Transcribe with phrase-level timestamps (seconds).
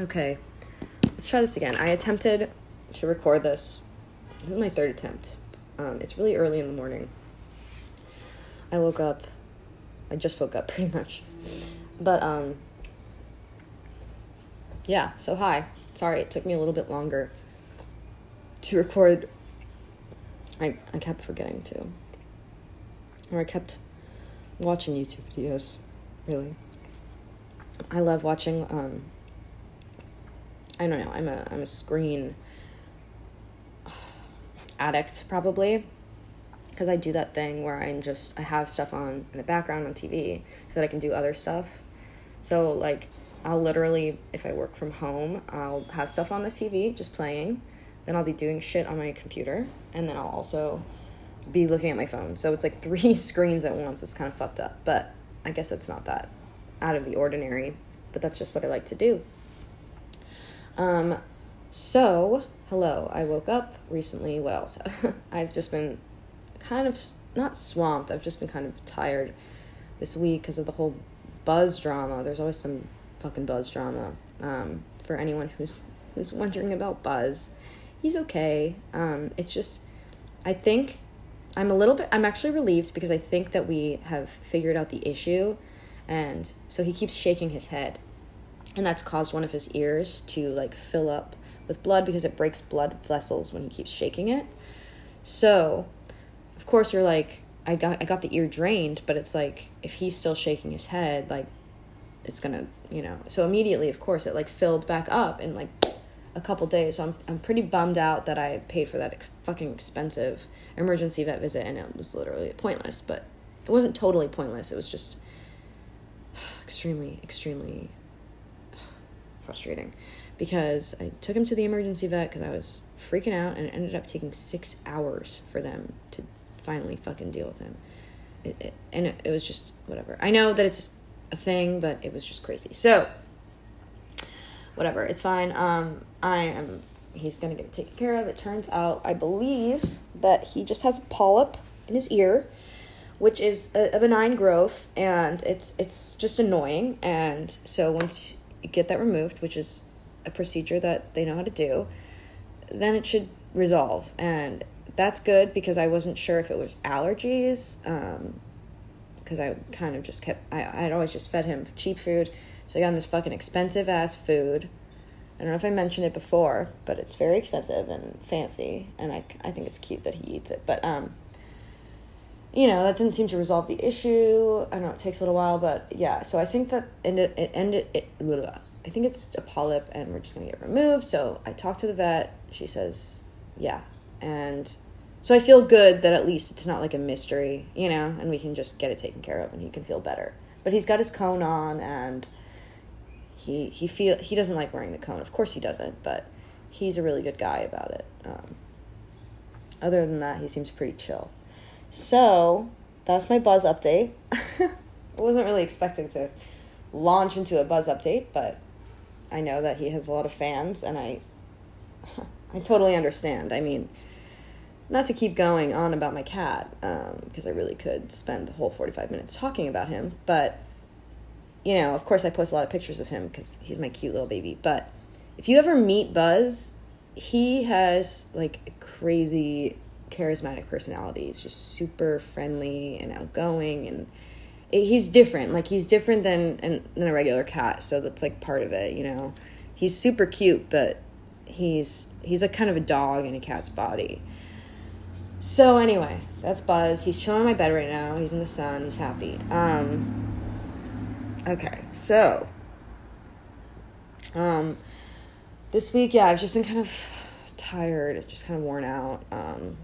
[0.00, 0.38] Okay,
[1.04, 1.76] let's try this again.
[1.76, 2.50] I attempted
[2.94, 3.82] to record this.
[4.38, 5.36] This is my third attempt.
[5.78, 7.06] Um, it's really early in the morning.
[8.72, 9.26] I woke up.
[10.10, 11.22] I just woke up pretty much.
[12.00, 12.54] But, um,
[14.86, 15.66] yeah, so hi.
[15.92, 17.30] Sorry, it took me a little bit longer
[18.62, 19.28] to record.
[20.62, 21.86] I, I kept forgetting to.
[23.30, 23.78] Or I kept
[24.58, 25.76] watching YouTube videos,
[26.26, 26.54] really.
[27.90, 29.02] I love watching, um,
[30.80, 32.34] I don't know, I'm a, I'm a screen
[34.80, 35.84] addict, probably
[36.70, 39.86] because I do that thing where I'm just I have stuff on in the background
[39.86, 41.82] on TV so that I can do other stuff.
[42.40, 43.08] So like
[43.44, 47.60] I'll literally if I work from home, I'll have stuff on the TV just playing,
[48.06, 50.82] then I'll be doing shit on my computer and then I'll also
[51.52, 52.34] be looking at my phone.
[52.34, 54.02] So it's like three screens at once.
[54.02, 56.30] It's kind of fucked up, but I guess it's not that
[56.80, 57.76] out of the ordinary,
[58.14, 59.22] but that's just what I like to do.
[60.80, 61.18] Um
[61.68, 63.10] so, hello.
[63.12, 64.40] I woke up recently.
[64.40, 64.78] What else?
[65.30, 65.98] I've just been
[66.58, 66.98] kind of
[67.36, 68.10] not swamped.
[68.10, 69.34] I've just been kind of tired
[69.98, 70.96] this week because of the whole
[71.44, 72.24] buzz drama.
[72.24, 74.12] There's always some fucking buzz drama.
[74.40, 75.82] Um, for anyone who's
[76.14, 77.50] who's wondering about Buzz,
[78.00, 78.74] he's okay.
[78.94, 79.82] Um, it's just,
[80.46, 80.98] I think,
[81.58, 82.08] I'm a little bit.
[82.10, 85.58] I'm actually relieved because I think that we have figured out the issue,
[86.08, 87.98] and so he keeps shaking his head,
[88.76, 92.36] and that's caused one of his ears to like fill up with blood because it
[92.36, 94.46] breaks blood vessels when he keeps shaking it.
[95.22, 95.86] So
[96.56, 99.94] of course you're like I got I got the ear drained, but it's like if
[99.94, 101.46] he's still shaking his head, like
[102.24, 103.18] it's gonna you know.
[103.28, 105.68] So immediately, of course, it like filled back up in like
[106.34, 106.96] a couple days.
[106.96, 111.22] So I'm I'm pretty bummed out that I paid for that ex- fucking expensive emergency
[111.24, 113.00] vet visit, and it was literally pointless.
[113.00, 113.26] But
[113.64, 114.72] it wasn't totally pointless.
[114.72, 115.16] It was just
[116.62, 117.90] extremely extremely
[119.50, 119.92] frustrating
[120.38, 123.74] because I took him to the emergency vet because I was freaking out, and it
[123.74, 126.22] ended up taking six hours for them to
[126.62, 127.76] finally fucking deal with him.
[128.44, 130.16] It, it, and it, it was just whatever.
[130.20, 130.92] I know that it's
[131.32, 132.72] a thing, but it was just crazy.
[132.72, 133.08] So,
[134.76, 135.50] whatever, it's fine.
[135.56, 136.82] Um, I am.
[137.12, 138.28] He's gonna get taken care of.
[138.28, 141.56] It turns out, I believe that he just has a polyp
[141.88, 142.46] in his ear,
[143.18, 147.00] which is a, benign growth, and it's it's just annoying.
[147.02, 149.84] And so once get that removed, which is
[150.26, 151.86] a procedure that they know how to do,
[152.70, 154.12] then it should resolve.
[154.18, 154.64] And
[154.96, 157.84] that's good because I wasn't sure if it was allergies.
[157.86, 158.40] Um,
[159.30, 162.32] because I kind of just kept, I, I'd always just fed him cheap food.
[162.66, 164.68] So I got him this fucking expensive ass food.
[165.36, 168.88] I don't know if I mentioned it before, but it's very expensive and fancy.
[168.98, 170.62] And I, I think it's cute that he eats it.
[170.66, 171.14] But, um,
[172.52, 174.66] you know, that didn't seem to resolve the issue.
[174.72, 176.22] I know it takes a little while, but yeah.
[176.22, 180.12] So I think that ended, it ended, it, blah, I think it's a polyp and
[180.12, 181.06] we're just going to get removed.
[181.06, 182.36] So I talked to the vet.
[182.50, 183.22] She says,
[183.56, 183.82] yeah.
[184.20, 184.74] And
[185.22, 188.30] so I feel good that at least it's not like a mystery, you know, and
[188.30, 190.34] we can just get it taken care of and he can feel better.
[190.64, 192.26] But he's got his cone on and
[193.36, 195.20] he he feel he doesn't like wearing the cone.
[195.20, 196.26] Of course he doesn't, but
[196.68, 198.04] he's a really good guy about it.
[198.24, 198.54] Um,
[199.80, 201.30] other than that, he seems pretty chill.
[201.90, 202.70] So
[203.04, 204.12] that's my buzz update.
[204.32, 204.70] I
[205.16, 206.30] wasn't really expecting to
[206.92, 208.58] launch into a buzz update, but
[209.30, 211.20] I know that he has a lot of fans, and I,
[212.54, 213.52] I totally understand.
[213.52, 213.88] I mean,
[214.88, 218.52] not to keep going on about my cat, because um, I really could spend the
[218.52, 220.12] whole forty-five minutes talking about him.
[220.26, 220.58] But,
[221.64, 223.88] you know, of course, I post a lot of pictures of him because he's my
[223.88, 224.58] cute little baby.
[224.62, 224.90] But
[225.38, 226.74] if you ever meet Buzz,
[227.14, 229.76] he has like crazy
[230.10, 231.26] charismatic personality.
[231.26, 234.06] He's just super friendly and outgoing and
[234.70, 235.52] he's different.
[235.52, 238.96] Like he's different than than a regular cat, so that's like part of it.
[238.96, 239.34] You know,
[239.74, 241.00] he's super cute, but
[241.44, 244.22] he's he's like kind of a dog in a cat's body.
[245.38, 247.04] So anyway, that's Buzz.
[247.04, 248.18] He's chilling in my bed right now.
[248.18, 248.84] He's in the sun.
[248.84, 249.38] He's happy.
[249.50, 250.26] Um.
[251.46, 252.46] Okay, so.
[254.34, 254.76] Um.
[255.72, 256.92] This week, yeah, I've just been kind of
[257.56, 259.24] tired, just kind of worn out.
[259.32, 259.76] Um.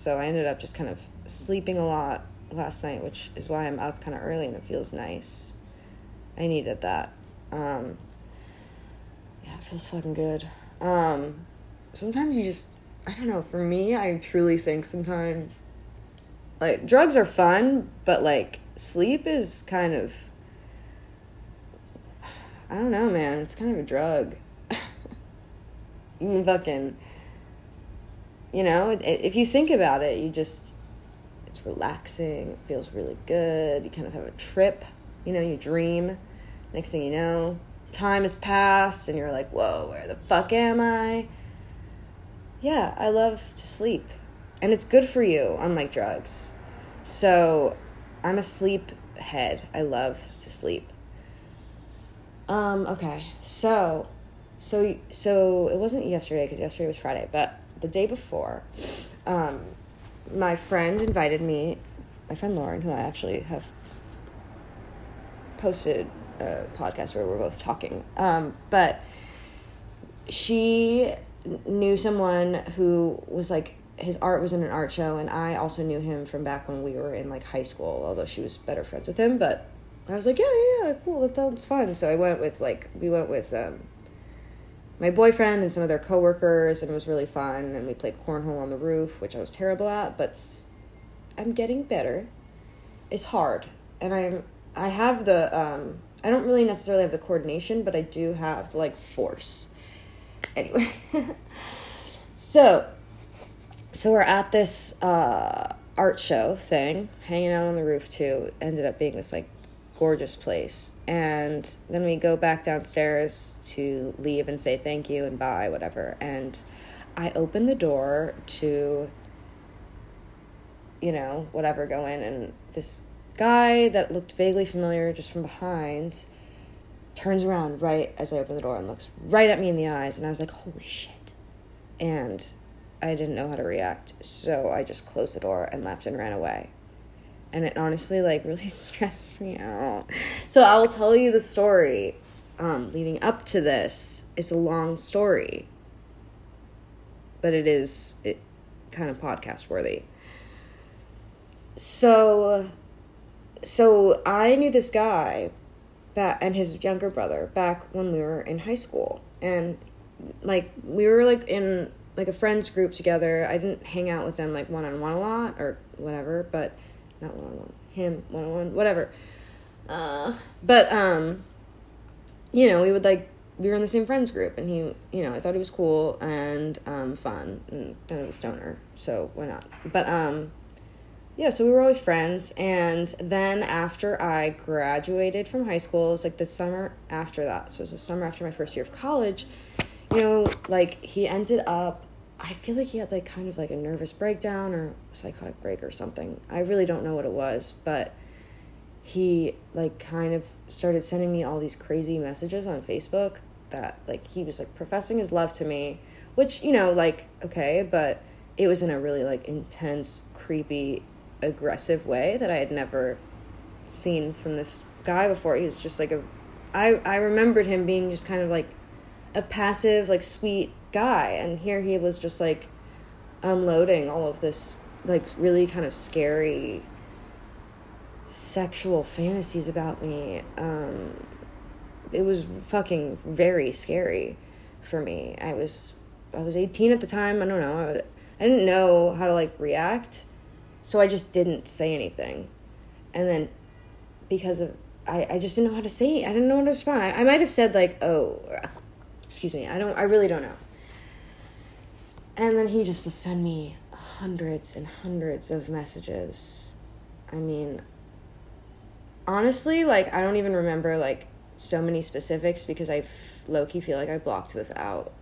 [0.00, 3.66] So I ended up just kind of sleeping a lot last night, which is why
[3.66, 5.52] I'm up kind of early and it feels nice.
[6.38, 7.12] I needed that.
[7.52, 7.98] Um,
[9.44, 10.48] yeah, it feels fucking good.
[10.80, 11.44] Um,
[11.92, 15.64] sometimes you just, I don't know, for me, I truly think sometimes,
[16.62, 20.14] like, drugs are fun, but, like, sleep is kind of,
[22.70, 24.34] I don't know, man, it's kind of a drug.
[26.20, 26.96] fucking,
[28.52, 30.74] you know, if you think about it, you just,
[31.46, 32.50] it's relaxing.
[32.50, 33.84] It feels really good.
[33.84, 34.84] You kind of have a trip.
[35.24, 36.18] You know, you dream.
[36.72, 37.58] Next thing you know,
[37.92, 41.26] time has passed and you're like, whoa, where the fuck am I?
[42.60, 44.06] Yeah, I love to sleep.
[44.62, 46.52] And it's good for you, unlike drugs.
[47.02, 47.76] So
[48.22, 49.66] I'm a sleep head.
[49.74, 50.92] I love to sleep.
[52.48, 53.24] Um, okay.
[53.40, 54.08] So
[54.58, 58.62] so so it wasn't yesterday because yesterday was Friday, but the day before,
[59.26, 59.60] um,
[60.34, 61.78] my friend invited me,
[62.28, 63.64] my friend Lauren, who I actually have
[65.58, 66.06] posted
[66.38, 68.04] a podcast where we're both talking.
[68.16, 69.04] Um, but
[70.28, 71.14] she
[71.66, 75.82] knew someone who was like his art was in an art show and I also
[75.82, 78.84] knew him from back when we were in like high school, although she was better
[78.84, 79.68] friends with him, but
[80.08, 81.94] I was like, yeah, yeah, yeah, cool, that sounds fun.
[81.94, 83.80] So I went with like we went with um
[85.00, 88.14] my boyfriend and some of their coworkers and it was really fun and we played
[88.26, 90.38] cornhole on the roof, which I was terrible at, but
[91.38, 92.28] I'm getting better.
[93.10, 93.66] It's hard.
[94.00, 94.44] And I'm
[94.76, 98.74] I have the um I don't really necessarily have the coordination, but I do have
[98.74, 99.66] like force.
[100.54, 100.92] Anyway.
[102.34, 102.86] so
[103.92, 108.50] so we're at this uh art show thing, hanging out on the roof too.
[108.60, 109.48] Ended up being this like
[110.00, 110.92] gorgeous place.
[111.06, 116.16] And then we go back downstairs to leave and say thank you and bye, whatever.
[116.20, 116.58] And
[117.16, 119.08] I open the door to
[121.00, 123.02] you know, whatever, go in and this
[123.36, 126.24] guy that looked vaguely familiar just from behind
[127.14, 129.88] turns around right as I open the door and looks right at me in the
[129.88, 130.16] eyes.
[130.16, 131.32] And I was like, holy shit.
[131.98, 132.46] And
[133.02, 134.14] I didn't know how to react.
[134.24, 136.70] So I just closed the door and left and ran away.
[137.52, 140.06] And it honestly, like, really stressed me out.
[140.48, 142.16] So I will tell you the story
[142.60, 144.26] um, leading up to this.
[144.36, 145.66] It's a long story,
[147.40, 148.38] but it is it
[148.90, 150.02] kind of podcast worthy.
[151.76, 152.70] So
[153.62, 155.50] so I knew this guy
[156.14, 159.78] back and his younger brother back when we were in high school and
[160.42, 163.46] like we were like in like a friends group together.
[163.48, 166.76] I didn't hang out with them like one on one a lot or whatever, but
[167.20, 167.72] not one on one.
[167.90, 169.10] Him one on one, whatever.
[169.88, 171.42] Uh, but um,
[172.52, 173.28] you know, we would like
[173.58, 175.70] we were in the same friends group, and he, you know, I thought he was
[175.70, 179.64] cool and um fun, and then it was stoner, so why not?
[179.84, 180.52] But um,
[181.40, 182.52] yeah, so we were always friends.
[182.58, 187.72] And then after I graduated from high school, it was like the summer after that.
[187.72, 189.46] So it was the summer after my first year of college.
[190.12, 192.04] You know, like he ended up,
[192.42, 195.82] I feel like he had like kind of like a nervous breakdown or psychotic break
[195.82, 196.40] or something.
[196.50, 198.14] I really don't know what it was, but
[199.02, 203.38] he like kind of started sending me all these crazy messages on Facebook
[203.70, 206.00] that like he was like professing his love to me,
[206.34, 208.22] which, you know, like, okay, but
[208.56, 211.02] it was in a really like intense, creepy,
[211.42, 213.18] aggressive way that I had never
[213.86, 215.56] seen from this guy before.
[215.56, 216.22] He was just like a
[216.72, 218.68] I I remembered him being just kind of like
[219.34, 222.68] a passive, like sweet guy, and here he was just like
[223.42, 226.82] unloading all of this like really kind of scary
[228.28, 230.42] sexual fantasies about me.
[230.58, 231.26] Um
[232.12, 234.36] it was fucking very scary
[234.82, 235.36] for me.
[235.40, 235.94] I was
[236.34, 237.42] I was 18 at the time.
[237.42, 237.78] I don't know.
[237.78, 240.24] I, I didn't know how to like react
[240.82, 242.48] so I just didn't say anything.
[243.14, 243.48] And then
[244.28, 244.76] because of
[245.06, 247.02] I, I just didn't know how to say I didn't know how to respond.
[247.02, 248.40] I, I might have said like, oh
[249.24, 250.56] excuse me, I don't I really don't know.
[252.40, 256.72] And then he just would send me hundreds and hundreds of messages.
[257.30, 257.82] I mean
[259.26, 261.26] honestly, like I don't even remember like
[261.58, 263.04] so many specifics because I
[263.46, 265.12] low key feel like I blocked this out.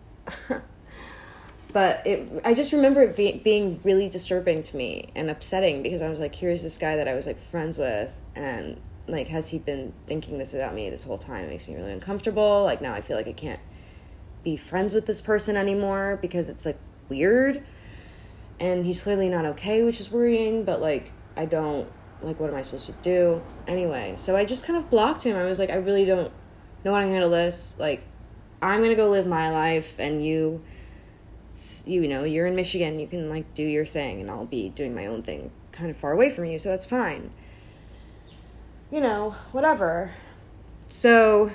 [1.72, 6.00] but it i just remember it be, being really disturbing to me and upsetting because
[6.00, 9.48] i was like here's this guy that i was like friends with and like has
[9.48, 12.80] he been thinking this about me this whole time it makes me really uncomfortable like
[12.80, 13.60] now i feel like i can't
[14.42, 16.78] be friends with this person anymore because it's like
[17.08, 17.62] weird
[18.60, 21.90] and he's clearly not okay which is worrying but like i don't
[22.22, 25.36] like what am i supposed to do anyway so i just kind of blocked him
[25.36, 26.32] i was like i really don't
[26.84, 28.02] know how to handle this like
[28.60, 30.60] i'm gonna go live my life and you
[31.86, 34.94] you know, you're in Michigan, you can like do your thing, and I'll be doing
[34.94, 37.30] my own thing kind of far away from you, so that's fine.
[38.90, 40.12] You know, whatever.
[40.86, 41.50] So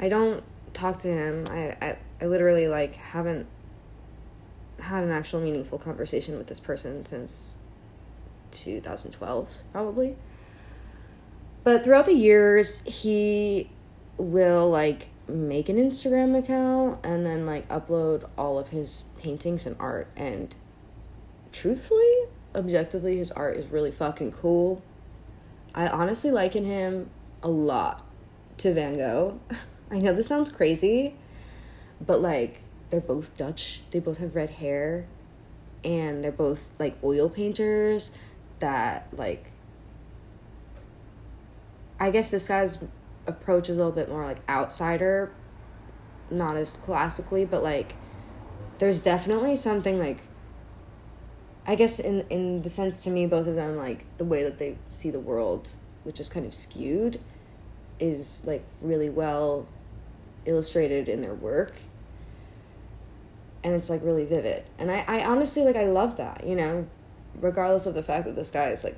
[0.00, 1.46] I don't talk to him.
[1.48, 3.46] I, I, I literally like haven't
[4.84, 7.56] had an actual meaningful conversation with this person since
[8.52, 10.16] 2012, probably.
[11.62, 13.70] But throughout the years, he
[14.16, 19.74] will like make an Instagram account and then like upload all of his paintings and
[19.78, 20.54] art and
[21.52, 24.82] truthfully, objectively his art is really fucking cool.
[25.74, 27.10] I honestly liken him
[27.42, 28.06] a lot
[28.58, 29.40] to Van Gogh.
[29.90, 31.14] I know this sounds crazy,
[32.00, 32.60] but like
[32.94, 33.82] they're both Dutch.
[33.90, 35.06] They both have red hair
[35.84, 38.12] and they're both like oil painters
[38.60, 39.50] that like
[41.98, 42.86] I guess this guy's
[43.26, 45.32] approach is a little bit more like outsider,
[46.30, 47.96] not as classically, but like
[48.78, 50.20] there's definitely something like
[51.66, 54.58] I guess in in the sense to me both of them like the way that
[54.58, 55.70] they see the world,
[56.04, 57.20] which is kind of skewed,
[57.98, 59.66] is like really well
[60.44, 61.74] illustrated in their work.
[63.64, 64.64] And it's like really vivid.
[64.78, 66.86] And I, I honestly like I love that, you know,
[67.40, 68.96] regardless of the fact that this guy is like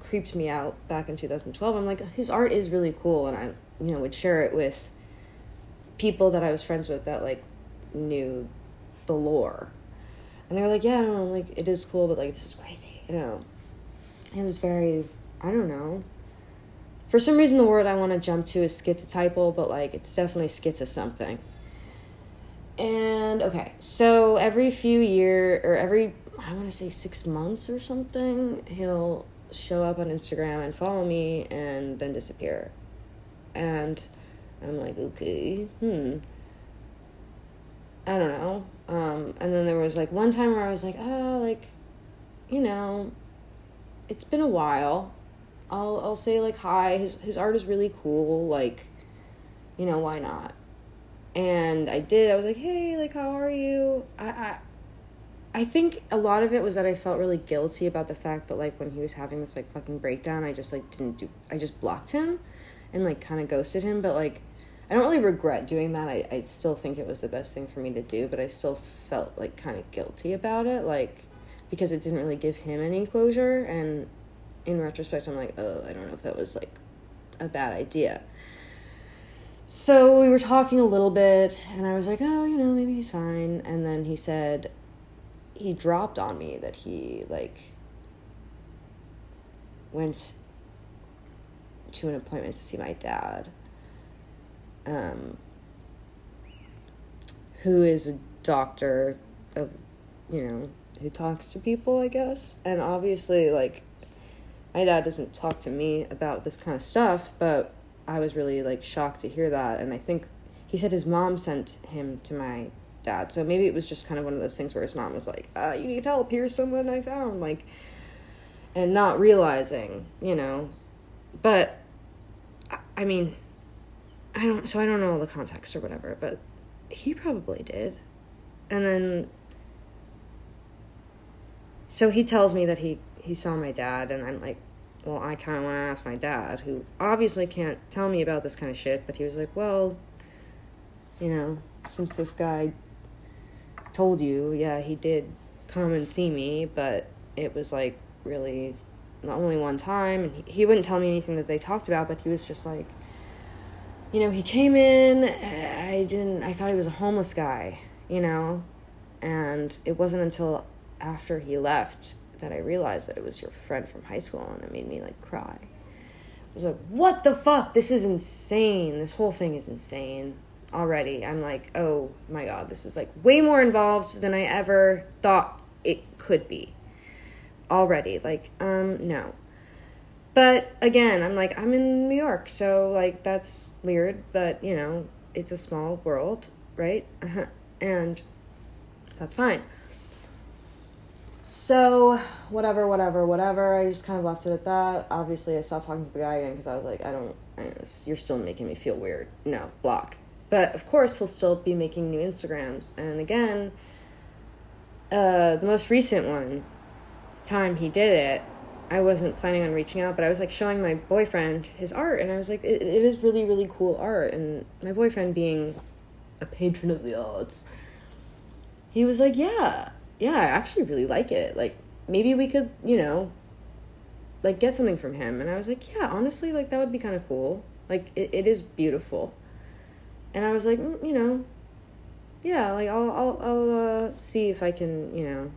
[0.00, 1.76] creeped me out back in 2012.
[1.76, 3.44] I'm like his art is really cool and I
[3.84, 4.90] you know would share it with
[5.98, 7.42] people that I was friends with that like
[7.92, 8.48] knew
[9.06, 9.68] the lore
[10.48, 13.02] and they were like, yeah, no, like it is cool, but like this is crazy,
[13.08, 13.44] you know.
[14.34, 15.04] It was very,
[15.42, 16.02] I don't know.
[17.08, 20.14] For some reason, the word I want to jump to is schizotypal, but like it's
[20.14, 21.38] definitely schizo something.
[22.78, 27.80] And okay, so every few year or every I want to say six months or
[27.80, 32.70] something, he'll show up on Instagram and follow me and then disappear.
[33.54, 34.06] And
[34.62, 36.18] I'm like, okay, hmm.
[38.06, 38.64] I don't know.
[38.88, 41.66] Um, and then there was like one time where I was like, oh, like,
[42.48, 43.12] you know,
[44.08, 45.12] it's been a while.
[45.70, 46.96] I'll I'll say like hi.
[46.96, 48.46] His his art is really cool.
[48.46, 48.86] Like,
[49.76, 50.54] you know, why not?
[51.38, 52.32] And I did.
[52.32, 54.04] I was like, hey, like, how are you?
[54.18, 54.58] I I
[55.54, 58.48] I think a lot of it was that I felt really guilty about the fact
[58.48, 61.28] that like when he was having this like fucking breakdown, I just like didn't do.
[61.48, 62.40] I just blocked him,
[62.92, 64.00] and like kind of ghosted him.
[64.00, 64.42] But like
[64.90, 66.08] I don't really regret doing that.
[66.08, 68.48] I, I still think it was the best thing for me to do, but I
[68.48, 71.22] still felt like kind of guilty about it, like
[71.70, 73.64] because it didn't really give him any closure.
[73.64, 74.08] And
[74.66, 76.74] in retrospect, I'm like, oh, I don't know if that was like
[77.38, 78.22] a bad idea.
[79.70, 82.94] So we were talking a little bit, and I was like, oh, you know, maybe
[82.94, 83.60] he's fine.
[83.66, 84.70] And then he said,
[85.52, 87.74] he dropped on me that he like
[89.92, 90.32] went
[91.92, 93.48] to an appointment to see my dad
[94.86, 95.36] um,
[97.62, 99.18] who is a doctor
[99.54, 99.70] of,
[100.32, 100.70] you know,
[101.02, 102.58] who talks to people, I guess.
[102.64, 103.82] And obviously, like,
[104.72, 107.74] my dad doesn't talk to me about this kind of stuff, but
[108.08, 109.78] I was really, like, shocked to hear that.
[109.78, 110.26] And I think
[110.66, 112.70] he said his mom sent him to my
[113.04, 113.30] dad.
[113.30, 115.26] So maybe it was just kind of one of those things where his mom was
[115.26, 116.30] like, uh, you need help.
[116.30, 117.40] Here's someone I found.
[117.40, 117.64] Like,
[118.74, 120.70] and not realizing, you know.
[121.42, 121.78] But,
[122.96, 123.36] I mean,
[124.34, 126.38] I don't so I don't know all the context or whatever, but
[126.88, 127.98] he probably did.
[128.70, 129.30] And then
[131.88, 134.58] so he tells me that he he saw my dad and I'm like,
[135.04, 138.42] well, I kind of want to ask my dad, who obviously can't tell me about
[138.42, 139.96] this kind of shit, but he was like, well,
[141.20, 142.72] you know, since this guy
[143.92, 145.30] told you, yeah, he did
[145.68, 148.74] come and see me, but it was like really
[149.22, 152.08] not only one time and he, he wouldn't tell me anything that they talked about,
[152.08, 152.86] but he was just like
[154.12, 158.20] you know, he came in, I didn't, I thought he was a homeless guy, you
[158.20, 158.62] know,
[159.20, 160.64] and it wasn't until
[161.00, 164.62] after he left that I realized that it was your friend from high school, and
[164.62, 165.58] it made me like cry.
[165.60, 167.74] I was like, what the fuck?
[167.74, 168.98] This is insane.
[168.98, 170.34] This whole thing is insane
[170.72, 171.24] already.
[171.24, 175.62] I'm like, oh my god, this is like way more involved than I ever thought
[175.84, 176.74] it could be.
[177.70, 178.18] Already.
[178.18, 179.34] Like, um, no.
[180.34, 185.08] But again, I'm like, I'm in New York, so like that's weird, but you know,
[185.34, 187.06] it's a small world, right?
[187.80, 188.22] and
[189.18, 189.62] that's fine.
[191.48, 192.18] So,
[192.50, 193.74] whatever, whatever, whatever.
[193.74, 195.06] I just kind of left it at that.
[195.10, 197.72] Obviously, I stopped talking to the guy again because I was like, I don't, I,
[198.04, 199.28] you're still making me feel weird.
[199.46, 200.18] No, block.
[200.50, 202.92] But of course, he'll still be making new Instagrams.
[202.98, 203.72] And again,
[205.10, 206.66] uh, the most recent one,
[207.46, 208.42] time he did it,
[208.90, 212.20] I wasn't planning on reaching out, but I was like showing my boyfriend his art,
[212.20, 214.34] and I was like, it, it is really, really cool art.
[214.34, 215.80] And my boyfriend, being
[216.42, 217.72] a patron of the arts,
[218.90, 221.56] he was like, yeah, yeah, I actually really like it.
[221.56, 221.76] Like,
[222.08, 223.30] maybe we could, you know,
[224.42, 225.40] like get something from him.
[225.40, 227.64] And I was like, yeah, honestly, like that would be kind of cool.
[227.88, 229.32] Like, it, it is beautiful.
[230.34, 231.44] And I was like, mm, you know,
[232.42, 235.50] yeah, like I'll, I'll, I'll uh, see if I can, you know,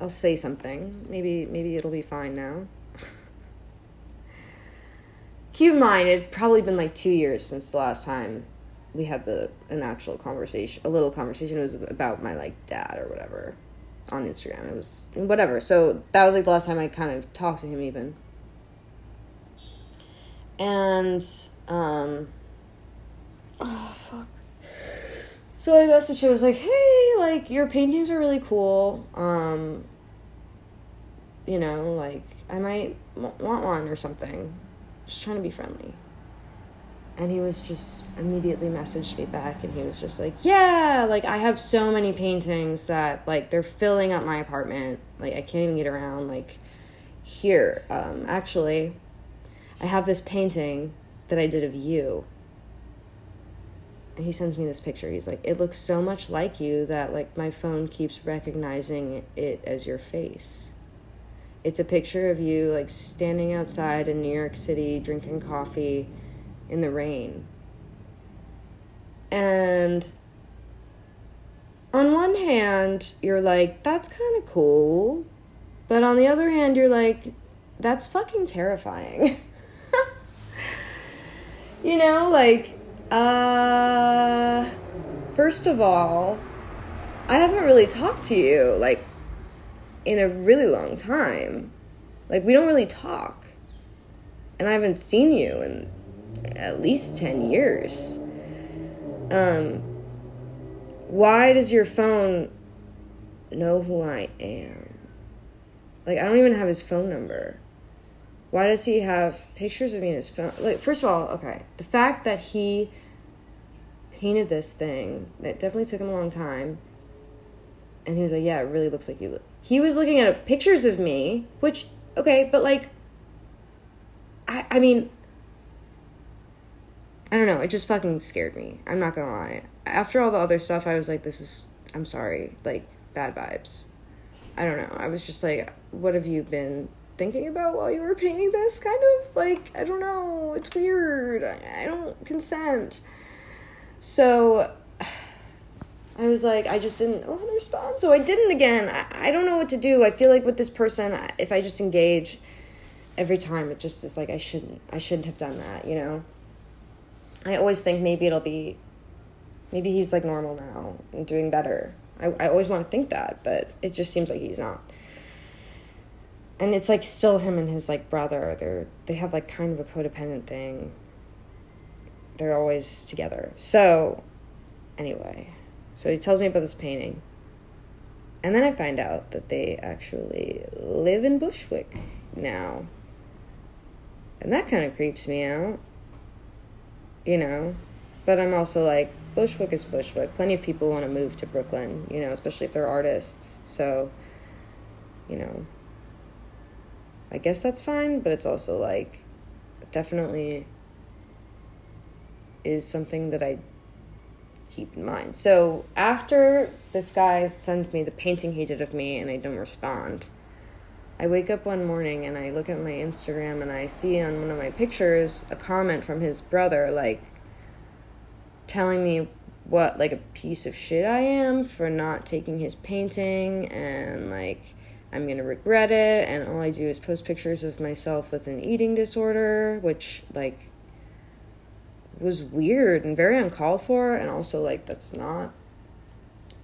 [0.00, 1.06] I'll say something.
[1.08, 2.66] Maybe maybe it'll be fine now.
[5.52, 8.44] Keep in mind, it'd probably been like two years since the last time
[8.96, 11.58] we had the an actual conversation, a little conversation.
[11.58, 13.54] It was about my like dad or whatever
[14.10, 14.70] on Instagram.
[14.70, 15.60] It was whatever.
[15.60, 18.14] So that was like the last time I kind of talked to him even.
[20.58, 21.26] And
[21.68, 22.28] um
[23.60, 24.28] oh fuck.
[25.54, 29.06] So I messaged her, I was like, hey, like your paintings are really cool.
[29.14, 29.84] Um
[31.46, 34.52] you know, like I might want one or something.
[35.06, 35.94] Just trying to be friendly.
[37.18, 41.24] And he was just immediately messaged me back and he was just like, Yeah, like
[41.24, 45.00] I have so many paintings that like they're filling up my apartment.
[45.18, 46.28] Like I can't even get around.
[46.28, 46.58] Like
[47.22, 48.94] here, um, actually,
[49.80, 50.92] I have this painting
[51.28, 52.24] that I did of you.
[54.16, 55.10] And he sends me this picture.
[55.10, 59.62] He's like, It looks so much like you that like my phone keeps recognizing it
[59.64, 60.72] as your face.
[61.64, 66.08] It's a picture of you like standing outside in New York City drinking coffee
[66.68, 67.46] in the rain.
[69.30, 70.04] And
[71.92, 75.24] on one hand, you're like, that's kind of cool.
[75.88, 77.32] But on the other hand, you're like,
[77.78, 79.40] that's fucking terrifying.
[81.84, 82.78] you know, like,
[83.10, 84.68] uh,
[85.34, 86.38] first of all,
[87.28, 89.04] I haven't really talked to you, like,
[90.04, 91.72] in a really long time.
[92.28, 93.46] Like, we don't really talk.
[94.58, 95.90] And I haven't seen you in
[96.56, 98.18] at least 10 years.
[99.30, 99.82] Um,
[101.08, 102.50] why does your phone
[103.50, 104.94] know who I am?
[106.06, 107.58] Like, I don't even have his phone number.
[108.50, 110.52] Why does he have pictures of me in his phone?
[110.60, 112.90] Like, first of all, okay, the fact that he
[114.12, 116.78] painted this thing, that definitely took him a long time.
[118.06, 119.40] And he was like, yeah, it really looks like you.
[119.60, 122.90] He was looking at pictures of me, which, okay, but like,
[124.46, 125.10] I, I mean,
[127.30, 127.60] I don't know.
[127.60, 128.80] It just fucking scared me.
[128.86, 129.64] I'm not gonna lie.
[129.84, 133.86] After all the other stuff, I was like, this is, I'm sorry, like, bad vibes.
[134.56, 134.96] I don't know.
[134.96, 138.80] I was just like, what have you been thinking about while you were painting this?
[138.80, 140.54] Kind of like, I don't know.
[140.54, 141.44] It's weird.
[141.44, 143.02] I, I don't consent.
[143.98, 144.72] So
[146.18, 147.98] I was like, I just didn't want to respond.
[147.98, 148.88] So I didn't again.
[148.88, 150.04] I, I don't know what to do.
[150.04, 152.38] I feel like with this person, if I just engage
[153.18, 156.24] every time, it just is like, I shouldn't, I shouldn't have done that, you know?
[157.46, 158.76] I always think maybe it'll be,
[159.70, 161.94] maybe he's like normal now and doing better.
[162.18, 164.82] I, I always want to think that, but it just seems like he's not.
[166.58, 168.56] And it's like still him and his like brother.
[168.58, 170.90] They're they have like kind of a codependent thing.
[172.38, 173.52] They're always together.
[173.56, 174.24] So,
[174.98, 175.50] anyway,
[175.96, 177.22] so he tells me about this painting.
[178.42, 181.98] And then I find out that they actually live in Bushwick
[182.34, 182.86] now.
[184.40, 185.78] And that kind of creeps me out
[187.26, 187.74] you know.
[188.24, 190.34] But I'm also like, Bushwick is Bushwick.
[190.34, 193.60] Plenty of people want to move to Brooklyn, you know, especially if they're artists.
[193.64, 194.10] So,
[195.28, 195.66] you know,
[197.30, 199.22] I guess that's fine, but it's also like,
[199.92, 200.66] definitely
[202.64, 203.58] is something that I
[204.70, 205.36] keep in mind.
[205.36, 209.56] So after this guy sends me the painting he did of me and I don't
[209.56, 210.28] respond,
[211.18, 214.40] I wake up one morning and I look at my Instagram and I see on
[214.40, 217.22] one of my pictures a comment from his brother, like
[218.66, 219.28] telling me
[219.68, 224.74] what, like, a piece of shit I am for not taking his painting and, like,
[225.12, 226.28] I'm gonna regret it.
[226.28, 230.70] And all I do is post pictures of myself with an eating disorder, which, like,
[232.20, 234.14] was weird and very uncalled for.
[234.14, 235.52] And also, like, that's not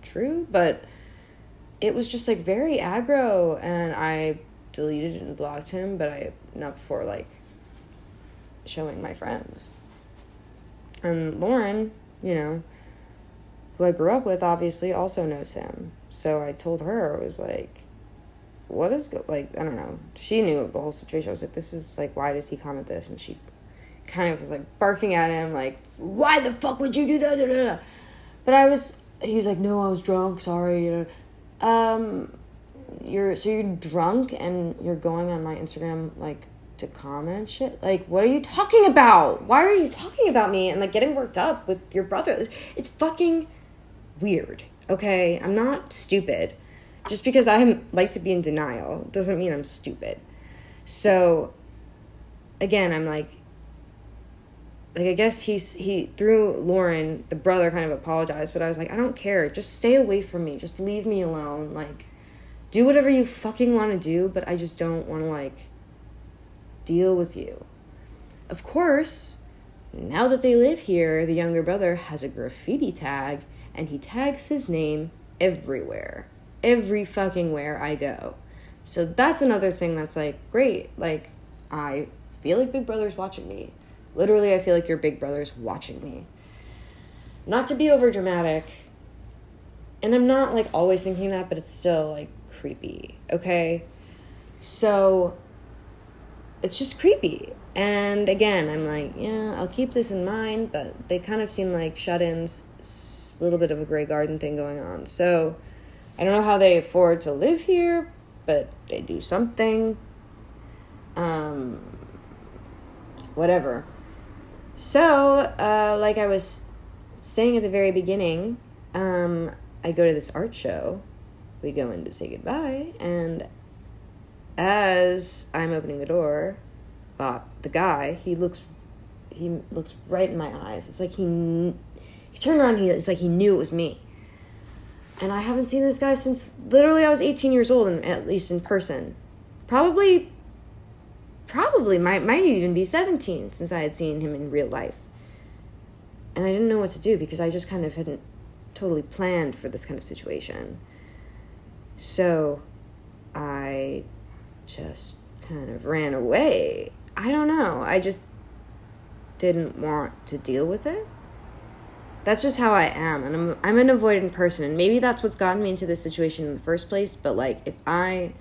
[0.02, 0.46] true.
[0.50, 0.84] But
[1.82, 4.38] it was just like very aggro and I
[4.72, 7.28] deleted and blocked him, but I not before like
[8.64, 9.74] showing my friends.
[11.02, 11.90] And Lauren,
[12.22, 12.62] you know,
[13.76, 15.90] who I grew up with obviously also knows him.
[16.08, 17.80] So I told her I was like
[18.68, 19.98] what is go like I don't know.
[20.14, 21.30] She knew of the whole situation.
[21.30, 23.36] I was like this is like why did he comment this and she
[24.06, 27.82] kind of was like barking at him like why the fuck would you do that?
[28.44, 31.06] But I was he was like no, I was drunk, sorry, you know
[31.62, 32.32] um,
[33.04, 36.46] you're so you're drunk and you're going on my Instagram like
[36.78, 37.82] to comment shit.
[37.82, 39.42] Like, what are you talking about?
[39.44, 42.32] Why are you talking about me and like getting worked up with your brother?
[42.32, 43.46] It's, it's fucking
[44.20, 44.64] weird.
[44.90, 46.54] Okay, I'm not stupid.
[47.08, 50.20] Just because I like to be in denial doesn't mean I'm stupid.
[50.84, 51.52] So,
[52.60, 53.30] again, I'm like,
[54.94, 58.76] like I guess he's he through Lauren, the brother kind of apologized, but I was
[58.76, 59.48] like, I don't care.
[59.48, 60.56] Just stay away from me.
[60.56, 61.72] Just leave me alone.
[61.72, 62.06] Like
[62.70, 65.68] do whatever you fucking want to do, but I just don't want to like
[66.84, 67.64] deal with you.
[68.50, 69.38] Of course,
[69.92, 73.40] now that they live here, the younger brother has a graffiti tag
[73.74, 76.26] and he tags his name everywhere.
[76.62, 78.34] Every fucking where I go.
[78.84, 80.90] So that's another thing that's like great.
[80.98, 81.30] Like
[81.70, 82.08] I
[82.42, 83.72] feel like Big Brother's watching me
[84.14, 86.26] Literally, I feel like your big brother's watching me.
[87.46, 88.64] Not to be over dramatic,
[90.02, 93.84] and I'm not like always thinking that, but it's still like creepy, okay?
[94.60, 95.36] So
[96.62, 97.52] it's just creepy.
[97.74, 101.72] And again, I'm like, yeah, I'll keep this in mind, but they kind of seem
[101.72, 102.64] like shut ins,
[103.40, 105.06] a little bit of a Grey Garden thing going on.
[105.06, 105.56] So
[106.18, 108.12] I don't know how they afford to live here,
[108.44, 109.96] but they do something.
[111.16, 111.80] Um,
[113.34, 113.84] whatever.
[114.82, 116.62] So, uh, like I was
[117.20, 118.56] saying at the very beginning,
[118.94, 119.52] um,
[119.84, 121.00] I go to this art show.
[121.62, 123.46] We go in to say goodbye, and
[124.58, 126.56] as I'm opening the door,
[127.20, 128.64] uh, the guy he looks
[129.30, 130.88] he looks right in my eyes.
[130.88, 131.74] It's like he
[132.32, 132.78] he turned around.
[132.78, 134.00] he it's like he knew it was me.
[135.20, 138.26] And I haven't seen this guy since literally I was 18 years old, and at
[138.26, 139.14] least in person.
[139.68, 140.32] Probably,
[141.46, 144.98] probably might might even be 17 since I had seen him in real life.
[146.34, 148.20] And I didn't know what to do because I just kind of hadn't
[148.74, 150.78] totally planned for this kind of situation.
[151.96, 152.62] So
[153.34, 154.04] I
[154.66, 156.92] just kind of ran away.
[157.16, 157.82] I don't know.
[157.82, 158.22] I just
[159.38, 161.06] didn't want to deal with it.
[162.24, 165.34] That's just how I am, and I'm I'm an avoidant person, and maybe that's what's
[165.34, 167.16] gotten me into this situation in the first place.
[167.16, 168.34] But like, if I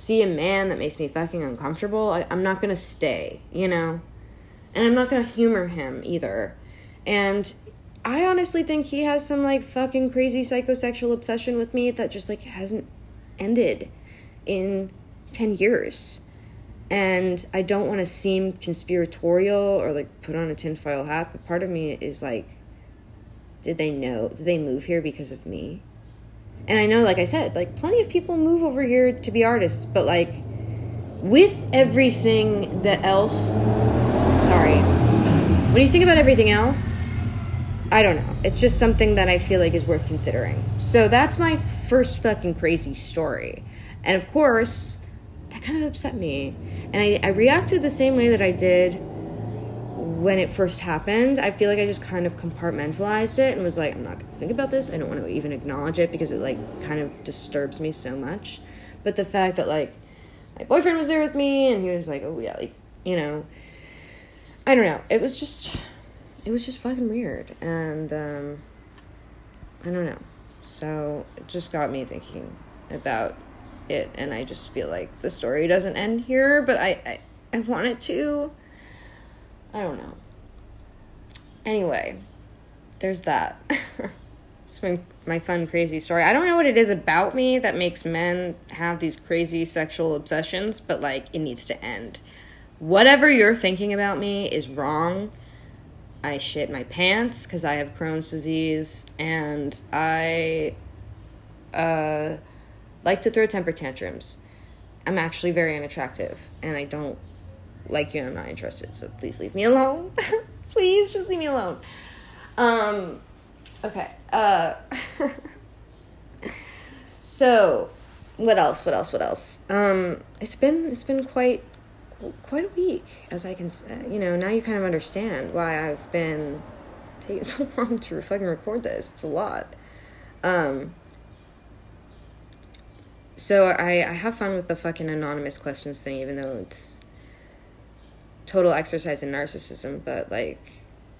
[0.00, 4.00] see a man that makes me fucking uncomfortable, I, I'm not gonna stay, you know,
[4.74, 6.56] and I'm not gonna humor him either.
[7.06, 7.52] And
[8.02, 12.30] I honestly think he has some like fucking crazy psychosexual obsession with me that just
[12.30, 12.88] like hasn't
[13.38, 13.90] ended
[14.46, 14.90] in
[15.32, 16.22] 10 years.
[16.88, 21.46] And I don't want to seem conspiratorial or like put on a tinfoil hat, but
[21.46, 22.48] part of me is like,
[23.62, 24.30] did they know?
[24.30, 25.82] Did they move here because of me?
[26.70, 29.42] And I know, like I said, like plenty of people move over here to be
[29.42, 30.32] artists, but like
[31.16, 33.54] with everything that else,
[34.46, 34.76] sorry,
[35.72, 37.02] when you think about everything else,
[37.90, 38.36] I don't know.
[38.44, 40.62] It's just something that I feel like is worth considering.
[40.78, 43.64] So that's my first fucking crazy story.
[44.04, 44.98] And of course,
[45.48, 46.54] that kind of upset me.
[46.92, 48.94] And I, I reacted the same way that I did
[50.20, 51.38] when it first happened.
[51.38, 54.26] I feel like I just kind of compartmentalized it and was like, I'm not to
[54.26, 54.90] think about this.
[54.90, 58.16] I don't want to even acknowledge it because it like kind of disturbs me so
[58.16, 58.60] much.
[59.02, 59.94] But the fact that like
[60.58, 63.46] my boyfriend was there with me and he was like, oh yeah, like, you know,
[64.66, 65.00] I don't know.
[65.08, 65.74] It was just,
[66.44, 67.54] it was just fucking weird.
[67.60, 68.62] And, um,
[69.82, 70.18] I don't know.
[70.62, 72.54] So it just got me thinking
[72.90, 73.36] about
[73.88, 77.20] it and i just feel like the story doesn't end here but i i,
[77.52, 78.52] I want it to
[79.74, 80.14] i don't know.
[81.64, 82.18] Anyway
[83.00, 83.60] there's that.
[84.70, 86.22] It's been my fun crazy story.
[86.22, 90.14] I don't know what it is about me that makes men have these crazy sexual
[90.14, 92.20] obsessions but like it needs to end.
[92.78, 95.32] Whatever you're thinking about me is wrong.
[96.22, 100.76] I shit my pants because i have crohn's disease and i
[101.74, 102.36] uh
[103.02, 104.38] like to throw temper tantrums.
[105.04, 107.18] I'm actually very unattractive and I don't
[107.90, 110.12] like you and I'm not interested, so please leave me alone.
[110.70, 111.78] please just leave me alone.
[112.56, 113.20] Um
[113.84, 114.10] okay.
[114.32, 114.74] Uh
[117.18, 117.90] So,
[118.36, 118.84] what else?
[118.84, 119.12] What else?
[119.12, 119.62] What else?
[119.68, 121.62] Um it's been it's been quite
[122.42, 124.06] quite a week as I can say.
[124.10, 126.62] You know, now you kind of understand why I've been
[127.20, 129.12] taking so long to fucking record this.
[129.12, 129.74] It's a lot.
[130.42, 130.94] Um
[133.36, 136.99] so I, I have fun with the fucking anonymous questions thing, even though it's
[138.50, 140.04] total exercise in narcissism.
[140.04, 140.58] But like,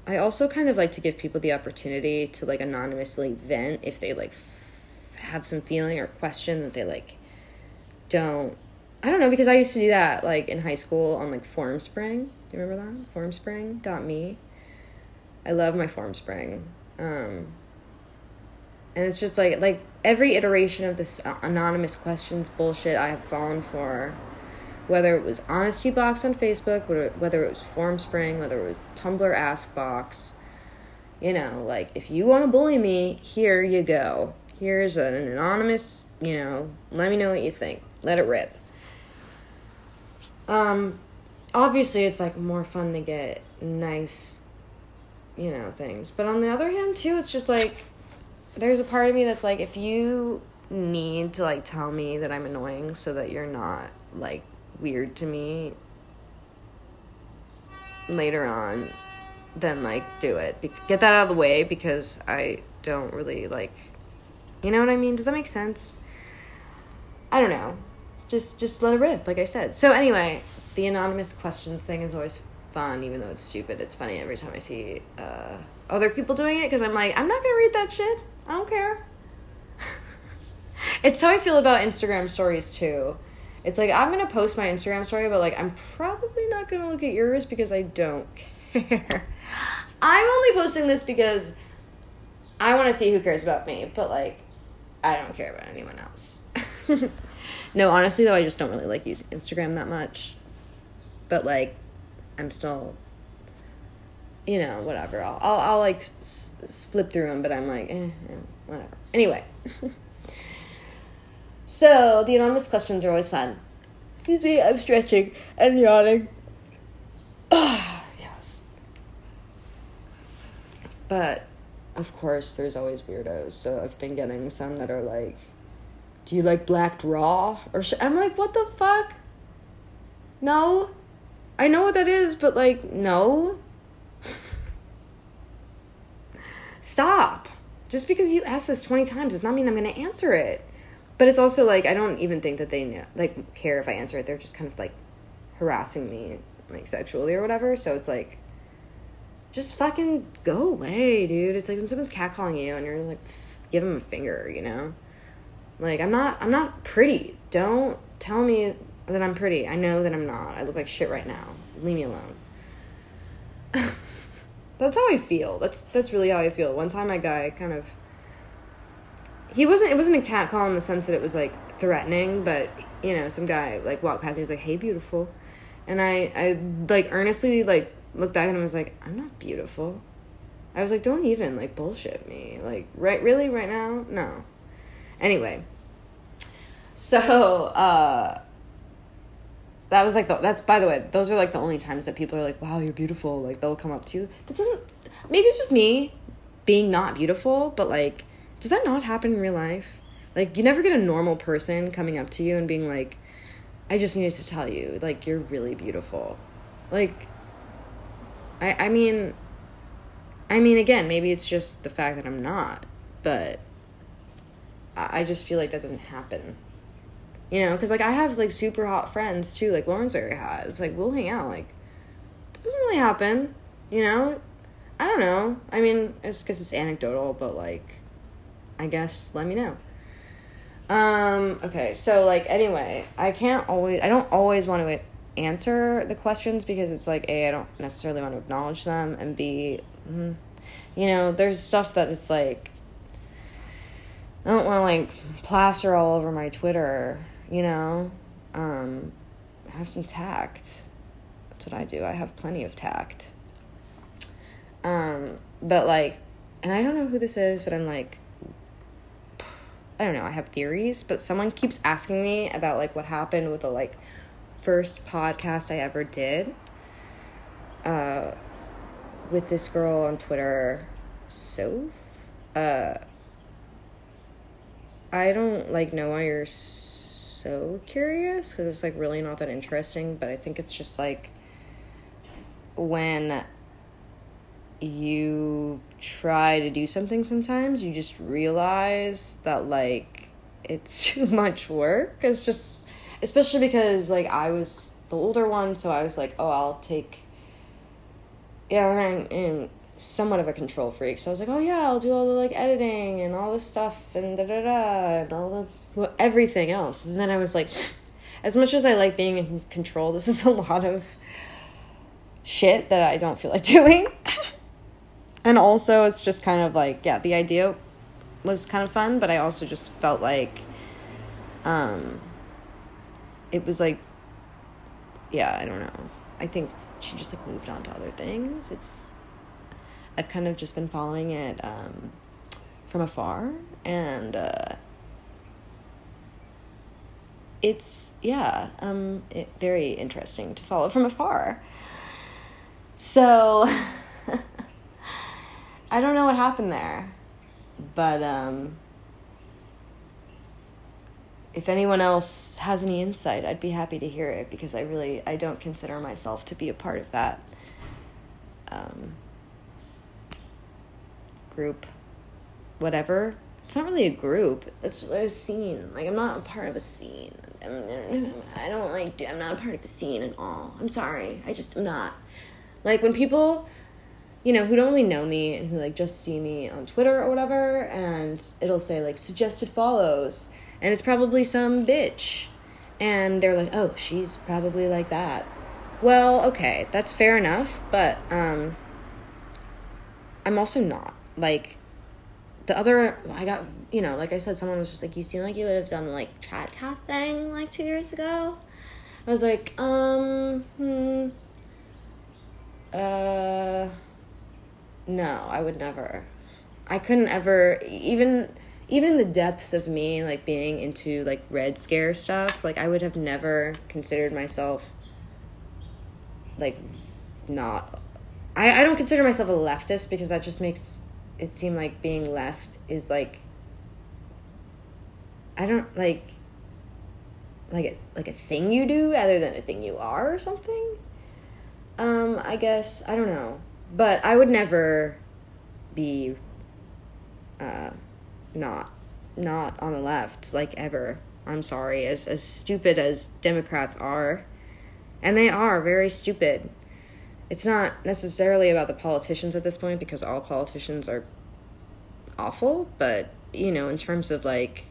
[0.07, 4.01] I also kind of like to give people the opportunity to like anonymously vent if
[4.01, 7.17] they like f- have some feeling or question that they like
[8.09, 8.57] don't.
[9.03, 11.45] I don't know because I used to do that like in high school on like
[11.45, 12.29] Formspring.
[12.51, 13.15] Do you remember that?
[13.15, 14.37] Formspring.me.
[15.47, 16.63] I love my Formspring.
[16.99, 17.47] Um,
[18.97, 23.63] and it's just like like every iteration of this anonymous questions bullshit I have fallen
[23.63, 24.13] for,
[24.91, 29.35] whether it was Honesty Box on Facebook, whether it was Formspring, whether it was Tumblr
[29.35, 30.35] Ask Box,
[31.21, 34.35] you know, like if you want to bully me, here you go.
[34.59, 37.83] Here's an anonymous, you know, let me know what you think.
[38.03, 38.57] Let it rip.
[40.49, 40.99] Um,
[41.55, 44.41] obviously, it's like more fun to get nice,
[45.37, 46.11] you know, things.
[46.11, 47.85] But on the other hand, too, it's just like
[48.57, 52.33] there's a part of me that's like if you need to like tell me that
[52.33, 54.43] I'm annoying so that you're not like
[54.81, 55.73] weird to me
[58.09, 58.91] later on
[59.57, 63.47] then like do it Be- get that out of the way because I don't really
[63.47, 63.73] like
[64.63, 65.97] you know what I mean does that make sense
[67.31, 67.77] I don't know
[68.29, 70.43] just just let it rip like I said so anyway
[70.75, 73.81] the anonymous questions thing is always fun, even though it's stupid.
[73.81, 75.57] It's funny every time I see uh,
[75.89, 78.19] other people doing it because I'm like, I'm not gonna read that shit.
[78.47, 79.07] I don't care.
[81.03, 83.17] it's how I feel about Instagram stories too.
[83.65, 87.03] It's like I'm gonna post my Instagram story, but like I'm probably not gonna look
[87.03, 88.27] at yours because I don't
[88.73, 89.27] care.
[90.03, 91.53] I'm only posting this because
[92.59, 94.39] I want to see who cares about me, but like
[95.05, 96.43] I don't care about anyone else.
[97.75, 100.35] no, honestly though, I just don't really like using Instagram that much.
[101.29, 101.77] But like
[102.39, 102.95] I'm still
[104.47, 105.23] you know, whatever.
[105.23, 108.35] I'll I'll, I'll like s- flip through them, but I'm like, eh, eh
[108.67, 108.97] whatever.
[109.13, 109.45] Anyway.
[111.71, 113.57] so, the anonymous questions are always fun.
[114.17, 116.27] Excuse me, I'm stretching and yawning.
[117.53, 118.63] Ah, yes.
[121.07, 121.45] But
[121.95, 123.53] of course, there's always weirdos.
[123.53, 125.37] So I've been getting some that are like,
[126.25, 127.95] "Do you like black raw?" Or sh-?
[128.01, 129.15] I'm like, "What the fuck?"
[130.41, 130.91] No,
[131.57, 133.61] I know what that is, but like, no.
[136.81, 137.49] Stop.
[137.89, 140.65] Just because you ask this twenty times does not mean I'm going to answer it.
[141.21, 143.93] But it's also like I don't even think that they know, like care if I
[143.93, 144.25] answer it.
[144.25, 144.95] They're just kind of like
[145.59, 146.39] harassing me
[146.71, 147.77] like sexually or whatever.
[147.77, 148.39] So it's like
[149.53, 151.57] just fucking go away, dude.
[151.57, 153.19] It's like when someone's catcalling you and you're like,
[153.71, 154.95] give them a finger, you know?
[155.79, 157.37] Like, I'm not, I'm not pretty.
[157.51, 159.69] Don't tell me that I'm pretty.
[159.69, 160.57] I know that I'm not.
[160.57, 161.49] I look like shit right now.
[161.83, 162.35] Leave me alone.
[163.73, 165.59] that's how I feel.
[165.59, 166.73] That's, that's really how I feel.
[166.73, 167.85] One time, my guy kind of,
[169.55, 172.45] he wasn't, it wasn't a cat call in the sense that it was like threatening,
[172.45, 172.71] but,
[173.03, 175.29] you know, some guy like walked past me, he was like, hey, beautiful.
[175.87, 176.59] And I, I
[176.89, 180.01] like earnestly, like, looked back and I was like, I'm not beautiful.
[180.75, 182.61] I was like, don't even like bullshit me.
[182.63, 184.05] Like, right, really, right now?
[184.09, 184.45] No.
[185.21, 185.65] Anyway,
[186.95, 188.41] so, uh,
[189.91, 192.17] that was like the, that's by the way those are like the only times that
[192.17, 194.81] people are like wow you're beautiful like they'll come up to you that doesn't
[195.29, 196.15] maybe it's just me
[196.65, 198.25] being not beautiful but like
[198.61, 199.89] does that not happen in real life
[200.37, 203.17] like you never get a normal person coming up to you and being like
[203.89, 206.39] i just needed to tell you like you're really beautiful
[206.91, 207.27] like
[208.61, 209.35] I I mean
[210.49, 212.85] I mean again, maybe it's just the fact that I'm not,
[213.23, 213.61] but
[214.97, 216.57] I, just feel like that doesn't happen.
[217.51, 220.67] You know, because like I have like super hot friends too, like Lauren's very hot.
[220.67, 221.73] It's like we'll hang out, like
[222.63, 223.55] doesn't really happen.
[223.91, 224.41] You know,
[224.99, 225.61] I don't know.
[225.73, 228.00] I mean, it's because it's anecdotal, but like,
[228.81, 229.77] I guess let me know.
[230.89, 231.61] Um.
[231.63, 231.95] Okay.
[231.95, 234.01] So like, anyway, I can't always.
[234.01, 235.01] I don't always want to
[235.37, 239.37] answer the questions because it's like a I don't necessarily want to acknowledge them and
[239.37, 240.35] b mm,
[240.97, 242.71] you know there's stuff that it's like
[244.45, 248.11] I don't want to like plaster all over my Twitter you know
[248.55, 249.13] um
[249.69, 250.83] have some tact
[251.51, 253.31] that's what I do I have plenty of tact
[254.83, 256.19] um but like
[256.63, 258.19] and I don't know who this is but I'm like
[260.01, 263.53] I don't know I have theories but someone keeps asking me about like what happened
[263.53, 263.97] with the like
[264.63, 266.55] first podcast I ever did
[267.85, 268.33] uh,
[269.31, 270.87] with this girl on Twitter,
[271.29, 271.93] Soph.
[272.55, 272.95] Uh,
[275.13, 280.17] I don't like know why you're so curious because it's like really not that interesting,
[280.17, 281.31] but I think it's just like
[282.77, 283.45] when
[284.81, 290.29] you try to do something sometimes you just realize that like
[290.65, 292.87] it's too much work it's just
[293.23, 297.19] especially because like I was the older one, so I was like, oh, I'll take.
[298.71, 302.13] Yeah, I'm somewhat of a control freak, so I was like, oh yeah, I'll do
[302.13, 306.01] all the like editing and all this stuff and da da da and all the
[306.01, 307.69] well, everything else, and then I was like,
[308.45, 311.05] as much as I like being in control, this is a lot of
[312.45, 314.07] shit that I don't feel like doing.
[315.45, 317.75] And also, it's just kind of like, yeah, the idea
[318.45, 320.61] was kind of fun, but I also just felt like,
[321.65, 322.21] um,
[323.53, 323.99] it was like
[325.31, 325.91] yeah i don't know.
[326.39, 328.71] I think she just like moved on to other things.
[328.71, 329.09] It's
[330.17, 332.13] i've kind of just been following it um
[332.87, 333.53] from afar.
[333.85, 334.77] And uh
[337.63, 341.63] it's yeah um it, very interesting to follow from afar.
[342.97, 343.69] So
[345.91, 347.13] i don't know what happened there
[347.95, 348.77] but um
[351.53, 355.23] if anyone else has any insight, I'd be happy to hear it because I really
[355.27, 357.43] I don't consider myself to be a part of that
[358.69, 359.15] um,
[361.55, 361.87] group.
[362.79, 363.35] Whatever.
[363.65, 364.71] It's not really a group.
[364.83, 365.93] It's a scene.
[365.95, 367.35] Like I'm not a part of a scene.
[367.63, 369.21] I'm, I don't like.
[369.29, 370.75] I'm not a part of a scene at all.
[370.81, 371.43] I'm sorry.
[371.47, 372.15] I just am not.
[372.85, 373.69] Like when people,
[374.45, 377.23] you know, who don't really know me and who like just see me on Twitter
[377.23, 380.51] or whatever, and it'll say like suggested follows,
[380.81, 382.47] and it's probably some bitch,
[382.99, 385.47] and they're like, oh, she's probably like that.
[386.03, 388.77] Well, okay, that's fair enough, but um,
[390.47, 391.15] I'm also not.
[391.37, 391.77] Like
[392.67, 395.43] the other I got you know like I said someone was just like you seem
[395.43, 398.57] like you would have done like chat cat thing like two years ago.
[399.27, 401.29] I was like um hmm
[402.93, 403.89] uh
[405.17, 406.25] no I would never
[406.87, 408.49] I couldn't ever even
[408.89, 412.89] even in the depths of me like being into like red scare stuff like I
[412.89, 414.93] would have never considered myself
[416.59, 416.79] like
[417.49, 418.01] not
[418.57, 421.03] I, I don't consider myself a leftist because that just makes
[421.39, 423.39] it seem like being left is like
[425.57, 426.27] I don't like
[427.73, 430.97] like a, like a thing you do rather than a thing you are or something.
[431.99, 433.61] Um, I guess I don't know,
[433.95, 435.17] but I would never
[435.95, 436.37] be
[437.59, 437.91] uh,
[438.55, 438.93] not
[439.37, 441.19] not on the left like ever.
[441.47, 444.45] I'm sorry, as as stupid as Democrats are,
[445.23, 446.71] and they are very stupid
[447.51, 451.25] it's not necessarily about the politicians at this point because all politicians are
[452.39, 454.85] awful, but you know, in terms of like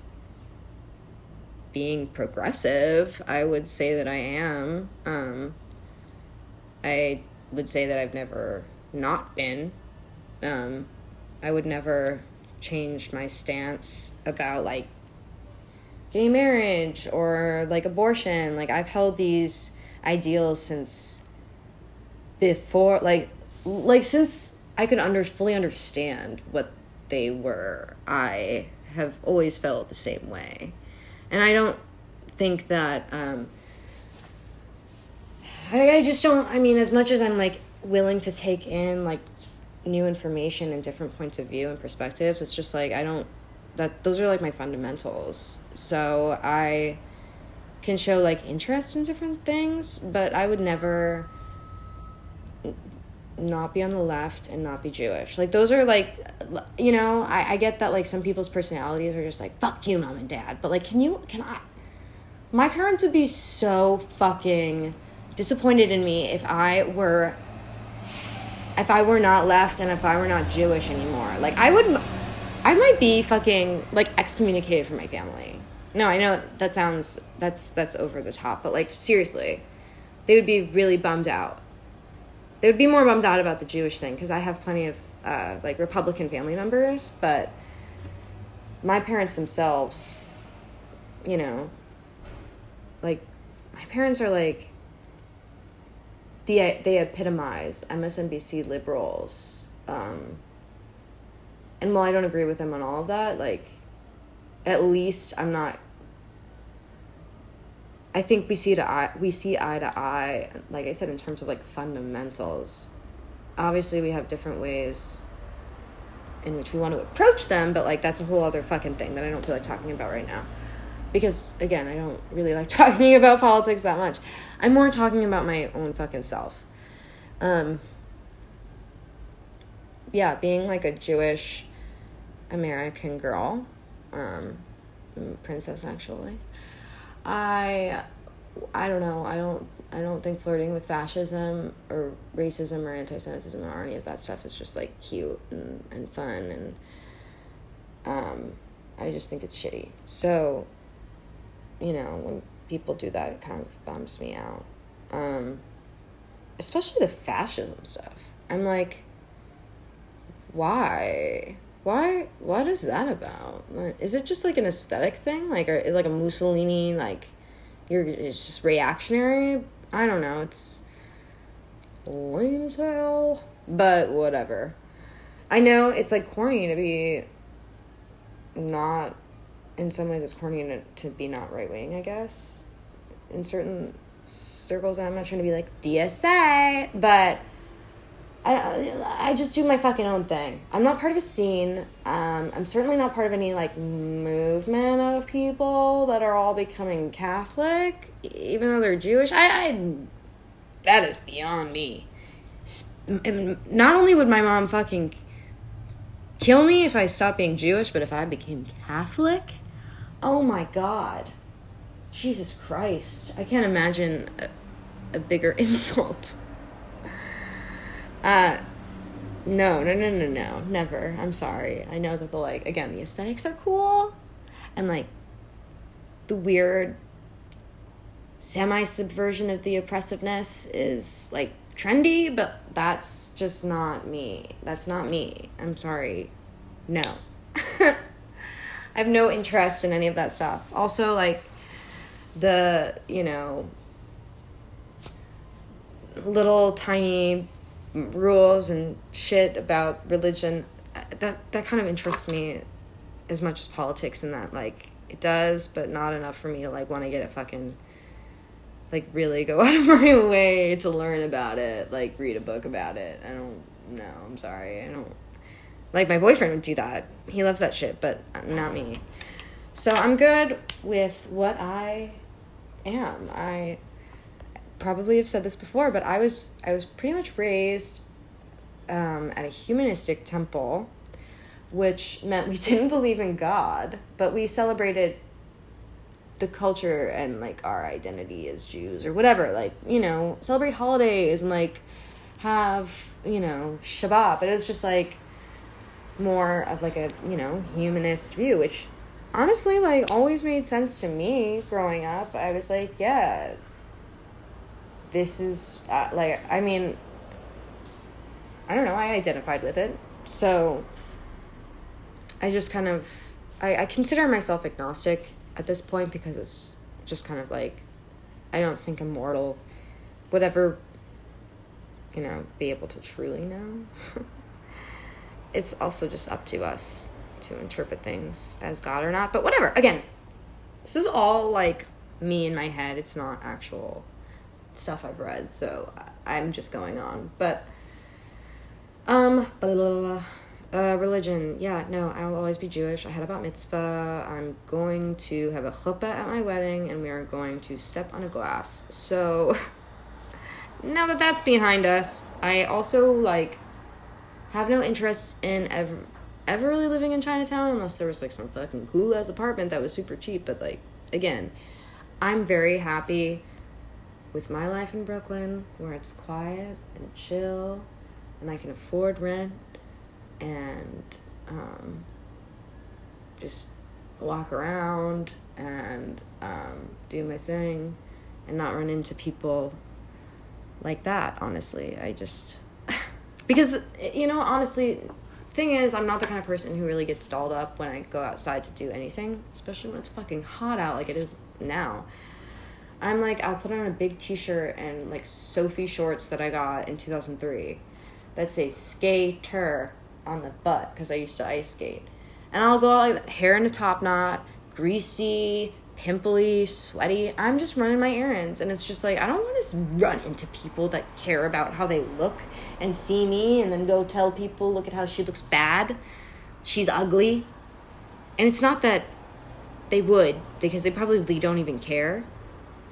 [1.71, 4.89] being progressive, I would say that I am.
[5.05, 5.55] Um,
[6.83, 9.71] I would say that I've never not been.
[10.41, 10.87] Um,
[11.41, 12.21] I would never
[12.61, 14.87] change my stance about like
[16.11, 18.55] gay marriage or like abortion.
[18.55, 19.71] Like I've held these
[20.03, 21.23] ideals since
[22.39, 23.29] before like
[23.65, 26.71] like since I could under fully understand what
[27.09, 30.73] they were, I have always felt the same way.
[31.31, 31.77] And I don't
[32.37, 33.47] think that um
[35.71, 39.03] I, I just don't I mean as much as I'm like willing to take in
[39.03, 39.19] like
[39.85, 43.27] new information and different points of view and perspectives, it's just like I don't
[43.75, 45.59] that those are like my fundamentals.
[45.73, 46.97] So I
[47.81, 51.27] can show like interest in different things, but I would never
[53.37, 55.37] not be on the left and not be Jewish.
[55.37, 56.27] Like those are like,
[56.77, 59.97] you know, I, I get that like some people's personalities are just like fuck you,
[59.97, 60.59] mom and dad.
[60.61, 61.59] But like, can you can I?
[62.51, 64.93] My parents would be so fucking
[65.35, 67.33] disappointed in me if I were
[68.79, 71.35] if I were not left and if I were not Jewish anymore.
[71.39, 71.85] Like I would,
[72.63, 75.59] I might be fucking like excommunicated from my family.
[75.93, 79.61] No, I know that sounds that's that's over the top, but like seriously,
[80.25, 81.61] they would be really bummed out
[82.61, 84.95] they would be more bummed out about the Jewish thing because I have plenty of
[85.23, 87.51] uh, like Republican family members, but
[88.83, 90.23] my parents themselves,
[91.25, 91.69] you know,
[93.01, 93.21] like
[93.73, 94.68] my parents are like
[96.49, 99.67] the they epitomize MSNBC liberals.
[99.87, 100.37] Um,
[101.79, 103.69] and while I don't agree with them on all of that, like
[104.65, 105.79] at least I'm not
[108.15, 111.17] I think we see to eye we see eye to eye, like I said, in
[111.17, 112.89] terms of like fundamentals.
[113.55, 115.25] Obviously, we have different ways
[116.45, 119.13] in which we want to approach them, but like that's a whole other fucking thing
[119.15, 120.43] that I don't feel like talking about right now.
[121.13, 124.17] Because again, I don't really like talking about politics that much.
[124.59, 126.63] I'm more talking about my own fucking self.
[127.41, 127.79] Um
[130.11, 131.65] yeah, being like a Jewish
[132.51, 133.65] American girl,
[134.11, 134.57] um
[135.43, 136.37] princess actually
[137.25, 138.03] I
[138.73, 139.25] I don't know.
[139.25, 144.05] I don't I don't think flirting with fascism or racism or anti-Semitism or any of
[144.05, 146.75] that stuff is just like cute and, and fun and
[148.05, 148.53] um,
[148.97, 149.89] I just think it's shitty.
[150.05, 150.65] So,
[151.79, 154.63] you know, when people do that, it kind of bums me out.
[155.11, 155.59] Um,
[156.57, 158.13] especially the fascism stuff.
[158.49, 159.03] I'm like,
[160.53, 161.57] why?
[161.83, 163.63] why what is that about?
[163.99, 165.49] Is it just like an aesthetic thing?
[165.49, 167.27] Like or like a mussolini like
[167.89, 169.63] you're it's just reactionary?
[169.91, 170.41] I don't know.
[170.41, 170.83] It's
[172.05, 173.43] lame as hell.
[173.67, 174.75] But whatever.
[175.49, 177.23] I know it's like corny to be
[178.55, 179.15] not
[179.77, 182.58] in some ways it's corny to, to be not right wing i guess
[183.31, 183.93] in certain
[184.25, 187.39] circles i'm not trying to be like dsa but
[188.45, 190.61] I, I just do my fucking own thing.
[190.71, 191.79] I'm not part of a scene.
[192.05, 197.11] Um, I'm certainly not part of any like movement of people that are all becoming
[197.11, 199.31] Catholic, even though they're Jewish.
[199.31, 199.95] I, I
[200.83, 202.07] that is beyond me.
[203.07, 205.13] Not only would my mom fucking
[206.39, 209.51] kill me if I stopped being Jewish, but if I became Catholic,
[210.23, 211.31] oh my god,
[212.19, 213.31] Jesus Christ!
[213.37, 214.49] I can't imagine a,
[215.15, 216.35] a bigger insult.
[218.21, 218.57] Uh,
[219.45, 221.15] no, no, no, no, no, never.
[221.17, 221.85] I'm sorry.
[221.89, 224.13] I know that the like again the aesthetics are cool,
[224.75, 225.05] and like
[226.27, 226.97] the weird
[228.37, 234.49] semi subversion of the oppressiveness is like trendy, but that's just not me.
[234.63, 235.49] That's not me.
[235.57, 236.31] I'm sorry.
[236.85, 237.03] No.
[237.55, 237.95] I
[238.95, 240.69] have no interest in any of that stuff.
[240.73, 241.41] Also, like
[242.39, 243.69] the, you know,
[246.25, 247.47] little tiny
[247.93, 250.65] rules and shit about religion
[251.19, 252.61] that that kind of interests me
[253.29, 256.69] as much as politics and that like it does but not enough for me to
[256.69, 257.75] like want to get it fucking
[258.91, 262.65] like really go out of my way to learn about it like read a book
[262.65, 263.19] about it.
[263.25, 264.13] I don't know.
[264.25, 264.81] I'm sorry.
[264.81, 265.15] I don't
[265.93, 267.07] like my boyfriend would do that.
[267.27, 268.97] He loves that shit but not me.
[269.73, 272.11] So i'm good with what i
[272.89, 273.77] am i
[274.79, 278.01] probably have said this before, but I was I was pretty much raised
[278.87, 280.89] um, at a humanistic temple,
[281.71, 285.17] which meant we didn't believe in God, but we celebrated
[286.39, 289.51] the culture and like our identity as Jews or whatever.
[289.51, 291.81] Like you know, celebrate holidays and like
[292.39, 292.89] have
[293.25, 295.17] you know Shabbat, but it was just like
[296.17, 298.87] more of like a you know humanist view, which
[299.33, 302.35] honestly like always made sense to me growing up.
[302.35, 303.53] I was like, yeah,
[305.11, 306.97] this is uh, like I mean
[308.67, 309.97] I don't know, I identified with it.
[310.25, 310.83] So
[312.41, 313.07] I just kind of
[313.61, 317.81] I, I consider myself agnostic at this point because it's just kind of like
[318.53, 319.57] I don't think I'm mortal
[320.31, 320.77] would ever
[322.15, 323.85] you know be able to truly know.
[325.53, 327.11] it's also just up to us
[327.43, 329.33] to interpret things as God or not.
[329.33, 329.73] But whatever.
[329.75, 330.01] Again,
[330.83, 331.85] this is all like
[332.21, 332.97] me in my head.
[332.97, 334.03] It's not actual
[334.73, 335.91] stuff I've read, so
[336.25, 337.31] I'm just going on.
[337.37, 337.63] But
[339.07, 340.21] um, blah, blah,
[340.71, 341.57] blah, uh, religion.
[341.59, 343.05] Yeah, no, I'll always be Jewish.
[343.05, 344.27] I had a bat mitzvah.
[344.29, 348.13] I'm going to have a chuppah at my wedding, and we are going to step
[348.13, 348.85] on a glass.
[348.89, 349.57] So
[350.83, 353.57] now that that's behind us, I also like
[354.51, 355.97] have no interest in ever
[356.49, 359.81] ever really living in Chinatown unless there was like some fucking cool ass apartment that
[359.81, 360.45] was super cheap.
[360.45, 360.79] But like
[361.13, 361.51] again,
[362.21, 363.43] I'm very happy
[364.33, 367.81] with my life in Brooklyn, where it's quiet and chill,
[368.41, 369.53] and I can afford rent,
[370.41, 371.03] and
[371.47, 372.03] um,
[373.39, 373.67] just
[374.19, 377.95] walk around and um, do my thing,
[378.47, 379.73] and not run into people
[380.81, 381.37] like that.
[381.41, 382.57] Honestly, I just
[383.47, 383.77] because
[384.13, 384.99] you know honestly
[385.59, 387.99] thing is i'm not the kind of person who really gets dolled up when i
[388.01, 392.05] go outside to do anything especially when it's fucking hot out like it is now
[393.01, 396.49] I'm like, I'll put on a big t shirt and like Soffe shorts that I
[396.49, 397.79] got in 2003
[398.35, 399.93] that say skater
[400.25, 402.03] on the butt because I used to ice skate.
[402.51, 404.45] And I'll go out like hair in a top knot,
[404.75, 407.33] greasy, pimply, sweaty.
[407.37, 408.61] I'm just running my errands.
[408.61, 411.85] And it's just like, I don't want to run into people that care about how
[411.85, 412.41] they look
[412.79, 415.95] and see me and then go tell people, look at how she looks bad.
[416.63, 417.45] She's ugly.
[418.37, 419.05] And it's not that
[419.89, 422.23] they would, because they probably don't even care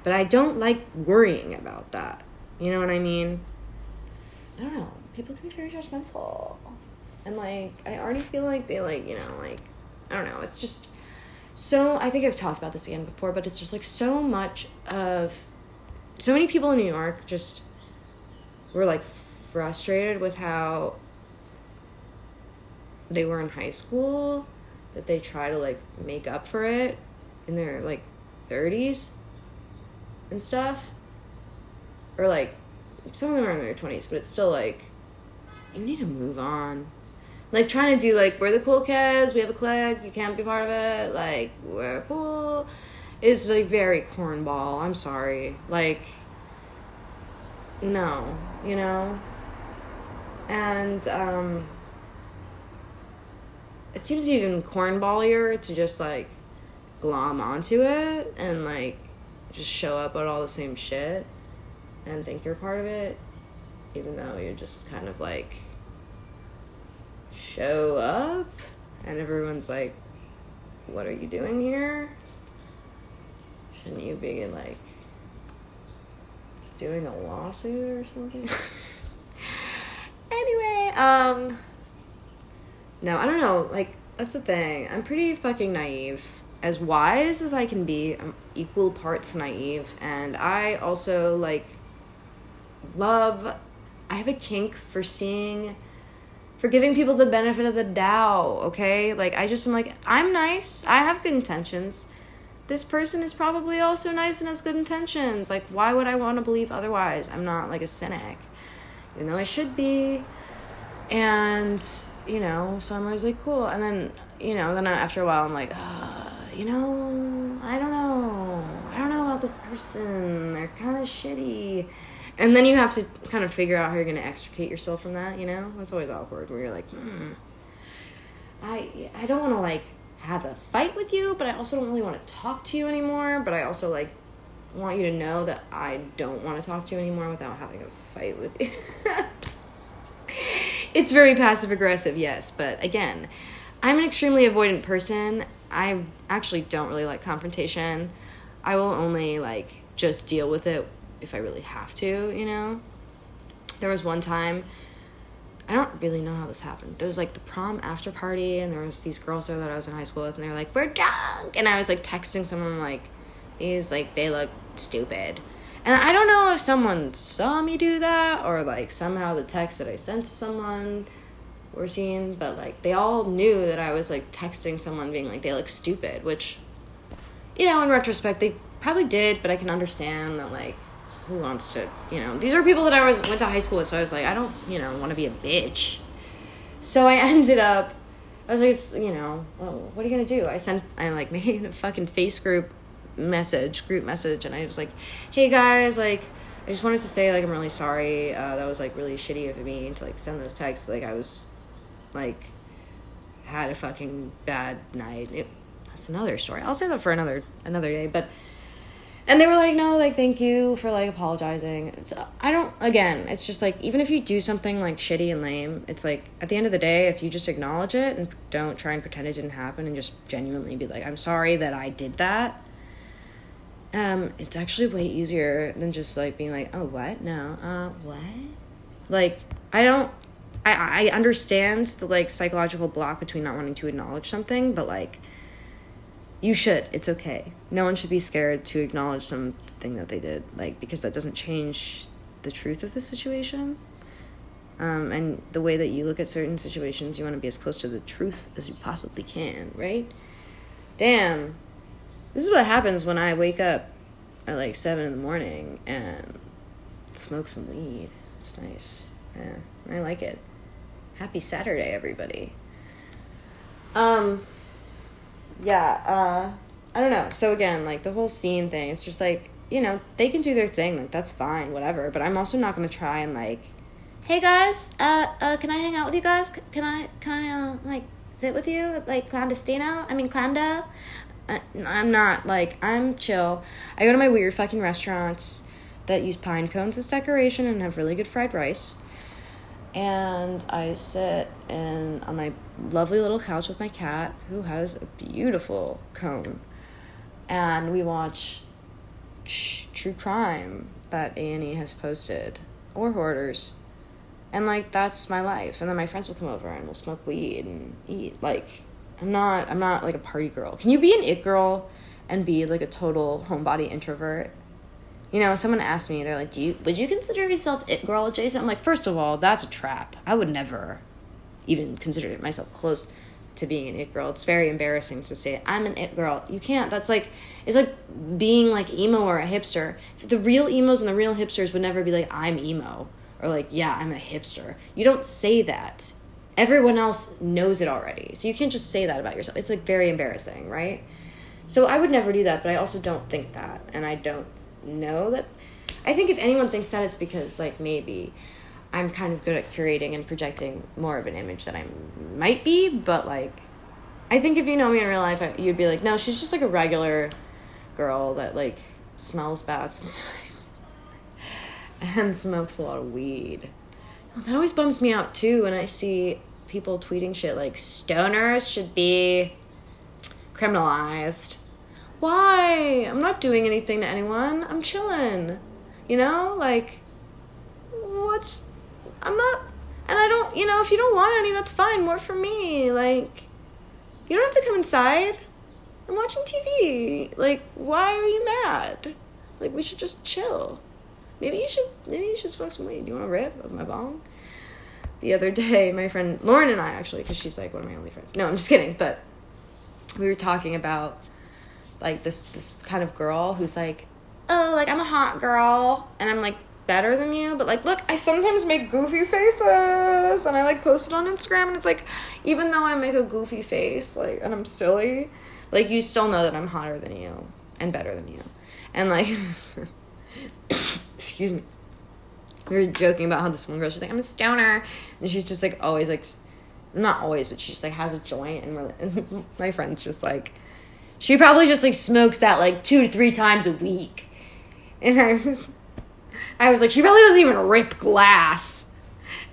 [0.08, 2.22] but I don't like worrying about that.
[2.58, 3.40] You know what I mean?
[4.58, 4.90] I don't know.
[5.14, 6.56] People can be very judgmental.
[7.24, 9.60] And like I already feel like they like, you know, like
[10.10, 10.40] I don't know.
[10.40, 10.88] It's just
[11.58, 14.68] so I think I've talked about this again before, but it's just like so much
[14.86, 15.42] of
[16.16, 17.64] so many people in New York just
[18.72, 20.94] were like frustrated with how
[23.10, 24.46] they were in high school
[24.94, 26.96] that they try to like make up for it
[27.48, 28.04] in their like
[28.48, 29.10] 30s
[30.30, 30.90] and stuff.
[32.18, 32.54] Or like
[33.10, 34.84] some of them are in their twenties, but it's still like
[35.74, 36.86] you need to move on.
[37.50, 40.36] Like trying to do like we're the cool kids, we have a clique, you can't
[40.36, 42.66] be part of it, like we're cool
[43.20, 44.80] is like very cornball.
[44.82, 45.56] I'm sorry.
[45.68, 46.06] Like
[47.80, 49.18] no, you know?
[50.48, 51.66] And um
[53.94, 56.28] it seems even cornballier to just like
[57.00, 58.98] glom onto it and like
[59.52, 61.24] just show up at all the same shit
[62.06, 63.18] and think you're part of it,
[63.94, 65.56] even though you're just kind of like
[67.54, 68.46] show up
[69.04, 69.94] and everyone's like,
[70.86, 72.10] What are you doing here?
[73.82, 74.78] Shouldn't you be like
[76.78, 78.48] doing a lawsuit or something?
[80.30, 81.58] anyway, um
[83.00, 84.88] no, I don't know, like that's the thing.
[84.90, 86.20] I'm pretty fucking naive
[86.62, 88.16] as wise as I can be.
[88.18, 91.66] I'm equal parts naive, and I also like
[92.96, 93.54] love
[94.10, 95.76] I have a kink for seeing
[96.58, 99.14] for giving people the benefit of the doubt, okay?
[99.14, 100.84] Like I just am like I'm nice.
[100.86, 102.08] I have good intentions.
[102.66, 105.48] This person is probably also nice and has good intentions.
[105.48, 107.30] Like why would I want to believe otherwise?
[107.30, 108.38] I'm not like a cynic.
[109.14, 110.22] Even though I should be.
[111.10, 111.82] And
[112.26, 113.66] you know, so I'm always like cool.
[113.66, 117.92] And then, you know, then after a while I'm like, uh, you know, I don't
[117.92, 118.64] know.
[118.92, 120.54] I don't know about this person.
[120.54, 121.86] They're kind of shitty
[122.38, 125.02] and then you have to kind of figure out how you're going to extricate yourself
[125.02, 125.72] from that you know?
[125.76, 127.32] That's always awkward where you're like hmm,
[128.62, 129.84] i i don't want to like
[130.20, 132.88] have a fight with you but i also don't really want to talk to you
[132.88, 134.10] anymore but i also like
[134.74, 137.82] want you to know that i don't want to talk to you anymore without having
[137.82, 138.70] a fight with you.
[140.94, 143.28] It's very passive aggressive yes but again
[143.82, 145.44] i'm an extremely avoidant person.
[145.70, 148.10] I actually don't really like confrontation.
[148.64, 150.86] I will only like just deal with it
[151.20, 152.06] if I really have to,
[152.36, 152.80] you know.
[153.80, 154.64] There was one time
[155.68, 156.96] I don't really know how this happened.
[156.98, 159.76] It was like the prom after party, and there was these girls there that I
[159.76, 162.02] was in high school with, and they were like, "We're drunk," and I was like
[162.02, 163.02] texting someone like,
[163.58, 165.40] "These like they look stupid,"
[165.84, 169.78] and I don't know if someone saw me do that or like somehow the text
[169.78, 171.06] that I sent to someone
[171.74, 175.42] were seen, but like they all knew that I was like texting someone being like
[175.42, 176.58] they look stupid, which,
[177.56, 180.76] you know, in retrospect they probably did, but I can understand that like
[181.28, 183.78] who wants to, you know, these are people that I was went to high school
[183.78, 185.98] with, so I was like, I don't, you know, want to be a bitch.
[186.80, 187.94] So I ended up,
[188.48, 190.46] I was like, it's, you know, well, what are you gonna do?
[190.46, 192.72] I sent, I like made a fucking face group
[193.16, 194.90] message, group message, and I was like,
[195.30, 196.22] hey guys, like,
[196.66, 198.34] I just wanted to say like I'm really sorry.
[198.34, 200.86] Uh, that was like really shitty of me to like send those texts.
[200.86, 201.46] Like I was,
[202.12, 202.44] like,
[203.46, 205.32] had a fucking bad night.
[205.32, 205.46] It,
[205.86, 206.60] that's another story.
[206.60, 208.28] I'll say that for another another day, but
[209.28, 211.88] and they were like no like thank you for like apologizing.
[211.98, 215.42] It's, i don't again it's just like even if you do something like shitty and
[215.42, 218.28] lame it's like at the end of the day if you just acknowledge it and
[218.50, 221.74] don't try and pretend it didn't happen and just genuinely be like i'm sorry that
[221.74, 222.64] i did that
[223.92, 227.20] um it's actually way easier than just like being like oh what?
[227.20, 228.18] No uh what?
[229.08, 229.40] Like
[229.72, 230.10] i don't
[230.64, 235.20] i i understand the like psychological block between not wanting to acknowledge something but like
[236.40, 236.86] you should.
[236.92, 237.52] It's okay.
[237.70, 241.34] No one should be scared to acknowledge something that they did like because that doesn't
[241.34, 242.06] change
[242.42, 243.78] the truth of the situation.
[244.80, 247.58] Um, and the way that you look at certain situations you want to be as
[247.58, 250.08] close to the truth as you possibly can right?
[250.96, 251.56] Damn.
[252.32, 253.90] This is what happens when i wake up
[254.46, 256.38] at like seven in the morning and
[257.10, 258.08] smoke some weed.
[258.38, 259.08] It's nice.
[259.36, 259.56] Yeah.
[259.90, 260.38] I like it.
[261.16, 262.52] Happy saturday everybody.
[263.96, 264.40] Um
[265.62, 266.52] yeah, uh,
[266.94, 267.28] I don't know.
[267.30, 270.54] So again, like the whole scene thing, it's just like, you know, they can do
[270.54, 272.10] their thing, like that's fine, whatever.
[272.10, 273.60] But I'm also not gonna try and like,
[274.26, 276.50] hey guys, uh, uh, can I hang out with you guys?
[276.72, 278.04] Can I, can I, uh, like,
[278.34, 280.06] sit with you, like clandestino?
[280.08, 280.84] I mean, clando.
[281.48, 283.62] Uh, I'm not like I'm chill.
[283.96, 285.64] I go to my weird fucking restaurants
[286.06, 288.98] that use pine cones as decoration and have really good fried rice
[289.94, 292.52] and I sit in on my
[292.90, 296.60] lovely little couch with my cat, who has a beautiful cone,
[297.48, 298.62] and we watch
[299.44, 302.58] true crime that A and E has posted
[302.94, 303.74] or hoarders,
[304.52, 305.80] and like that's my life.
[305.80, 308.42] And then my friends will come over and we'll smoke weed and eat.
[308.42, 308.82] Like
[309.20, 310.76] I'm not I'm not like a party girl.
[310.76, 311.88] Can you be an it girl
[312.28, 314.50] and be like a total homebody introvert?
[315.30, 318.30] you know, someone asked me, they're like, "Do you would you consider yourself it girl
[318.30, 320.16] jason I'm like, first of all, that's a trap.
[320.26, 321.00] I would never
[321.68, 323.08] even consider myself close
[323.58, 324.30] to being an it girl.
[324.30, 326.44] It's very embarrassing to say I'm an it girl.
[326.48, 326.90] You can't.
[326.90, 327.28] That's like
[327.66, 327.94] it's like
[328.38, 329.96] being like emo or a hipster.
[330.26, 333.08] The real emos and the real hipsters would never be like I'm emo
[333.42, 334.76] or like yeah I'm a hipster.
[334.94, 336.12] You don't say that.
[336.56, 339.56] Everyone else knows it already, so you can't just say that about yourself.
[339.56, 341.04] It's like very embarrassing, right?
[341.66, 344.46] So I would never do that, but I also don't think that, and I don't
[344.84, 345.46] know that.
[346.04, 348.32] I think if anyone thinks that, it's because like maybe
[348.92, 351.84] I'm kind of good at curating and projecting more of an image that I
[352.36, 353.60] might be, but like
[354.30, 356.52] I think if you know me in real life, you'd be like, no, she's just
[356.52, 357.30] like a regular
[357.96, 358.78] girl that like
[359.16, 360.70] smells bad sometimes
[362.00, 363.68] and smokes a lot of weed.
[364.36, 368.70] Oh, that always bums me out too when I see people tweeting shit like stoners
[368.70, 369.54] should be
[370.52, 371.56] criminalized
[372.20, 373.06] why?
[373.08, 374.64] I'm not doing anything to anyone.
[374.64, 375.58] I'm chilling.
[376.08, 376.98] You know, like
[377.92, 378.64] what's
[379.22, 379.62] I'm not
[380.08, 382.02] and I don't, you know, if you don't want any, that's fine.
[382.02, 382.90] More for me.
[382.90, 383.42] Like
[384.28, 385.38] you don't have to come inside.
[386.08, 387.36] I'm watching TV.
[387.36, 389.14] Like why are you mad?
[389.60, 390.80] Like we should just chill.
[391.40, 393.04] maybe you should maybe you should smoke some weed.
[393.04, 394.22] Do you want a rip of my bong?
[395.20, 397.96] The other day, my friend Lauren and I actually, because she's like one of my
[397.96, 398.34] only friends.
[398.36, 398.94] No, I'm just kidding.
[398.96, 399.18] But
[400.18, 401.18] we were talking about
[402.00, 404.06] like this this kind of girl who's like,
[404.48, 406.56] oh, like I'm a hot girl, and I'm like
[406.88, 411.06] better than you, but like, look, I sometimes make goofy faces, and I like post
[411.06, 412.04] it on Instagram, and it's like,
[412.44, 415.30] even though I make a goofy face, like, and I'm silly,
[415.70, 417.46] like, you still know that I'm hotter than you
[417.78, 418.42] and better than you,
[418.94, 419.28] and like,
[421.14, 421.62] excuse me.
[422.68, 424.84] We were joking about how this one girl, she's like, I'm a stoner,
[425.20, 426.24] and she's just like always like,
[426.94, 430.22] not always, but she just like has a joint, and, we're, and my friend's just
[430.22, 430.52] like,
[431.18, 434.24] she probably just like smokes that like two to three times a week,
[435.02, 435.77] and I was.
[436.58, 438.92] I was like, she probably doesn't even rip glass.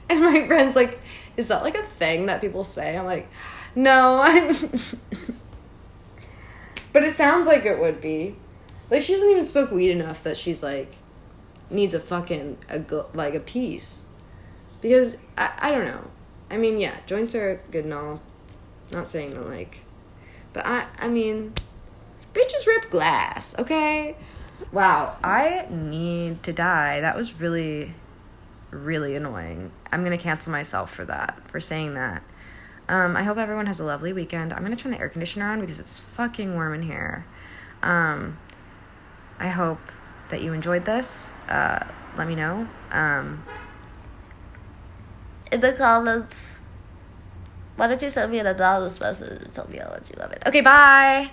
[0.10, 1.00] And my friend's like,
[1.38, 2.96] is that like a thing that people say?
[2.98, 3.28] I'm like,
[3.74, 4.24] no.
[6.94, 8.36] but it sounds like it would be.
[8.90, 10.94] Like she doesn't even smoke weed enough that she's like
[11.72, 12.86] needs a fucking a
[13.16, 14.04] like a piece.
[14.82, 16.12] Because I I don't know.
[16.52, 18.22] I mean, yeah, joints are good and all.
[18.92, 19.80] Not saying that like
[20.56, 21.54] but I I mean
[22.34, 24.16] bitches rip glass, okay?
[24.72, 27.02] Wow, I need to die.
[27.02, 27.94] That was really,
[28.72, 29.72] really annoying.
[29.92, 32.24] I'm gonna cancel myself for that, for saying that.
[32.88, 34.54] Um, I hope everyone has a lovely weekend.
[34.54, 37.26] I'm gonna turn the air conditioner on because it's fucking warm in here.
[37.82, 38.38] Um,
[39.40, 39.80] I hope
[40.30, 41.32] that you enjoyed this.
[41.50, 41.86] Uh,
[42.18, 42.68] let me know.
[42.92, 43.44] Um,
[45.52, 46.58] in the comments.
[47.76, 50.32] Why don't you send me an anonymous message and tell me how much you love
[50.32, 50.44] it?
[50.46, 51.30] Okay, bye.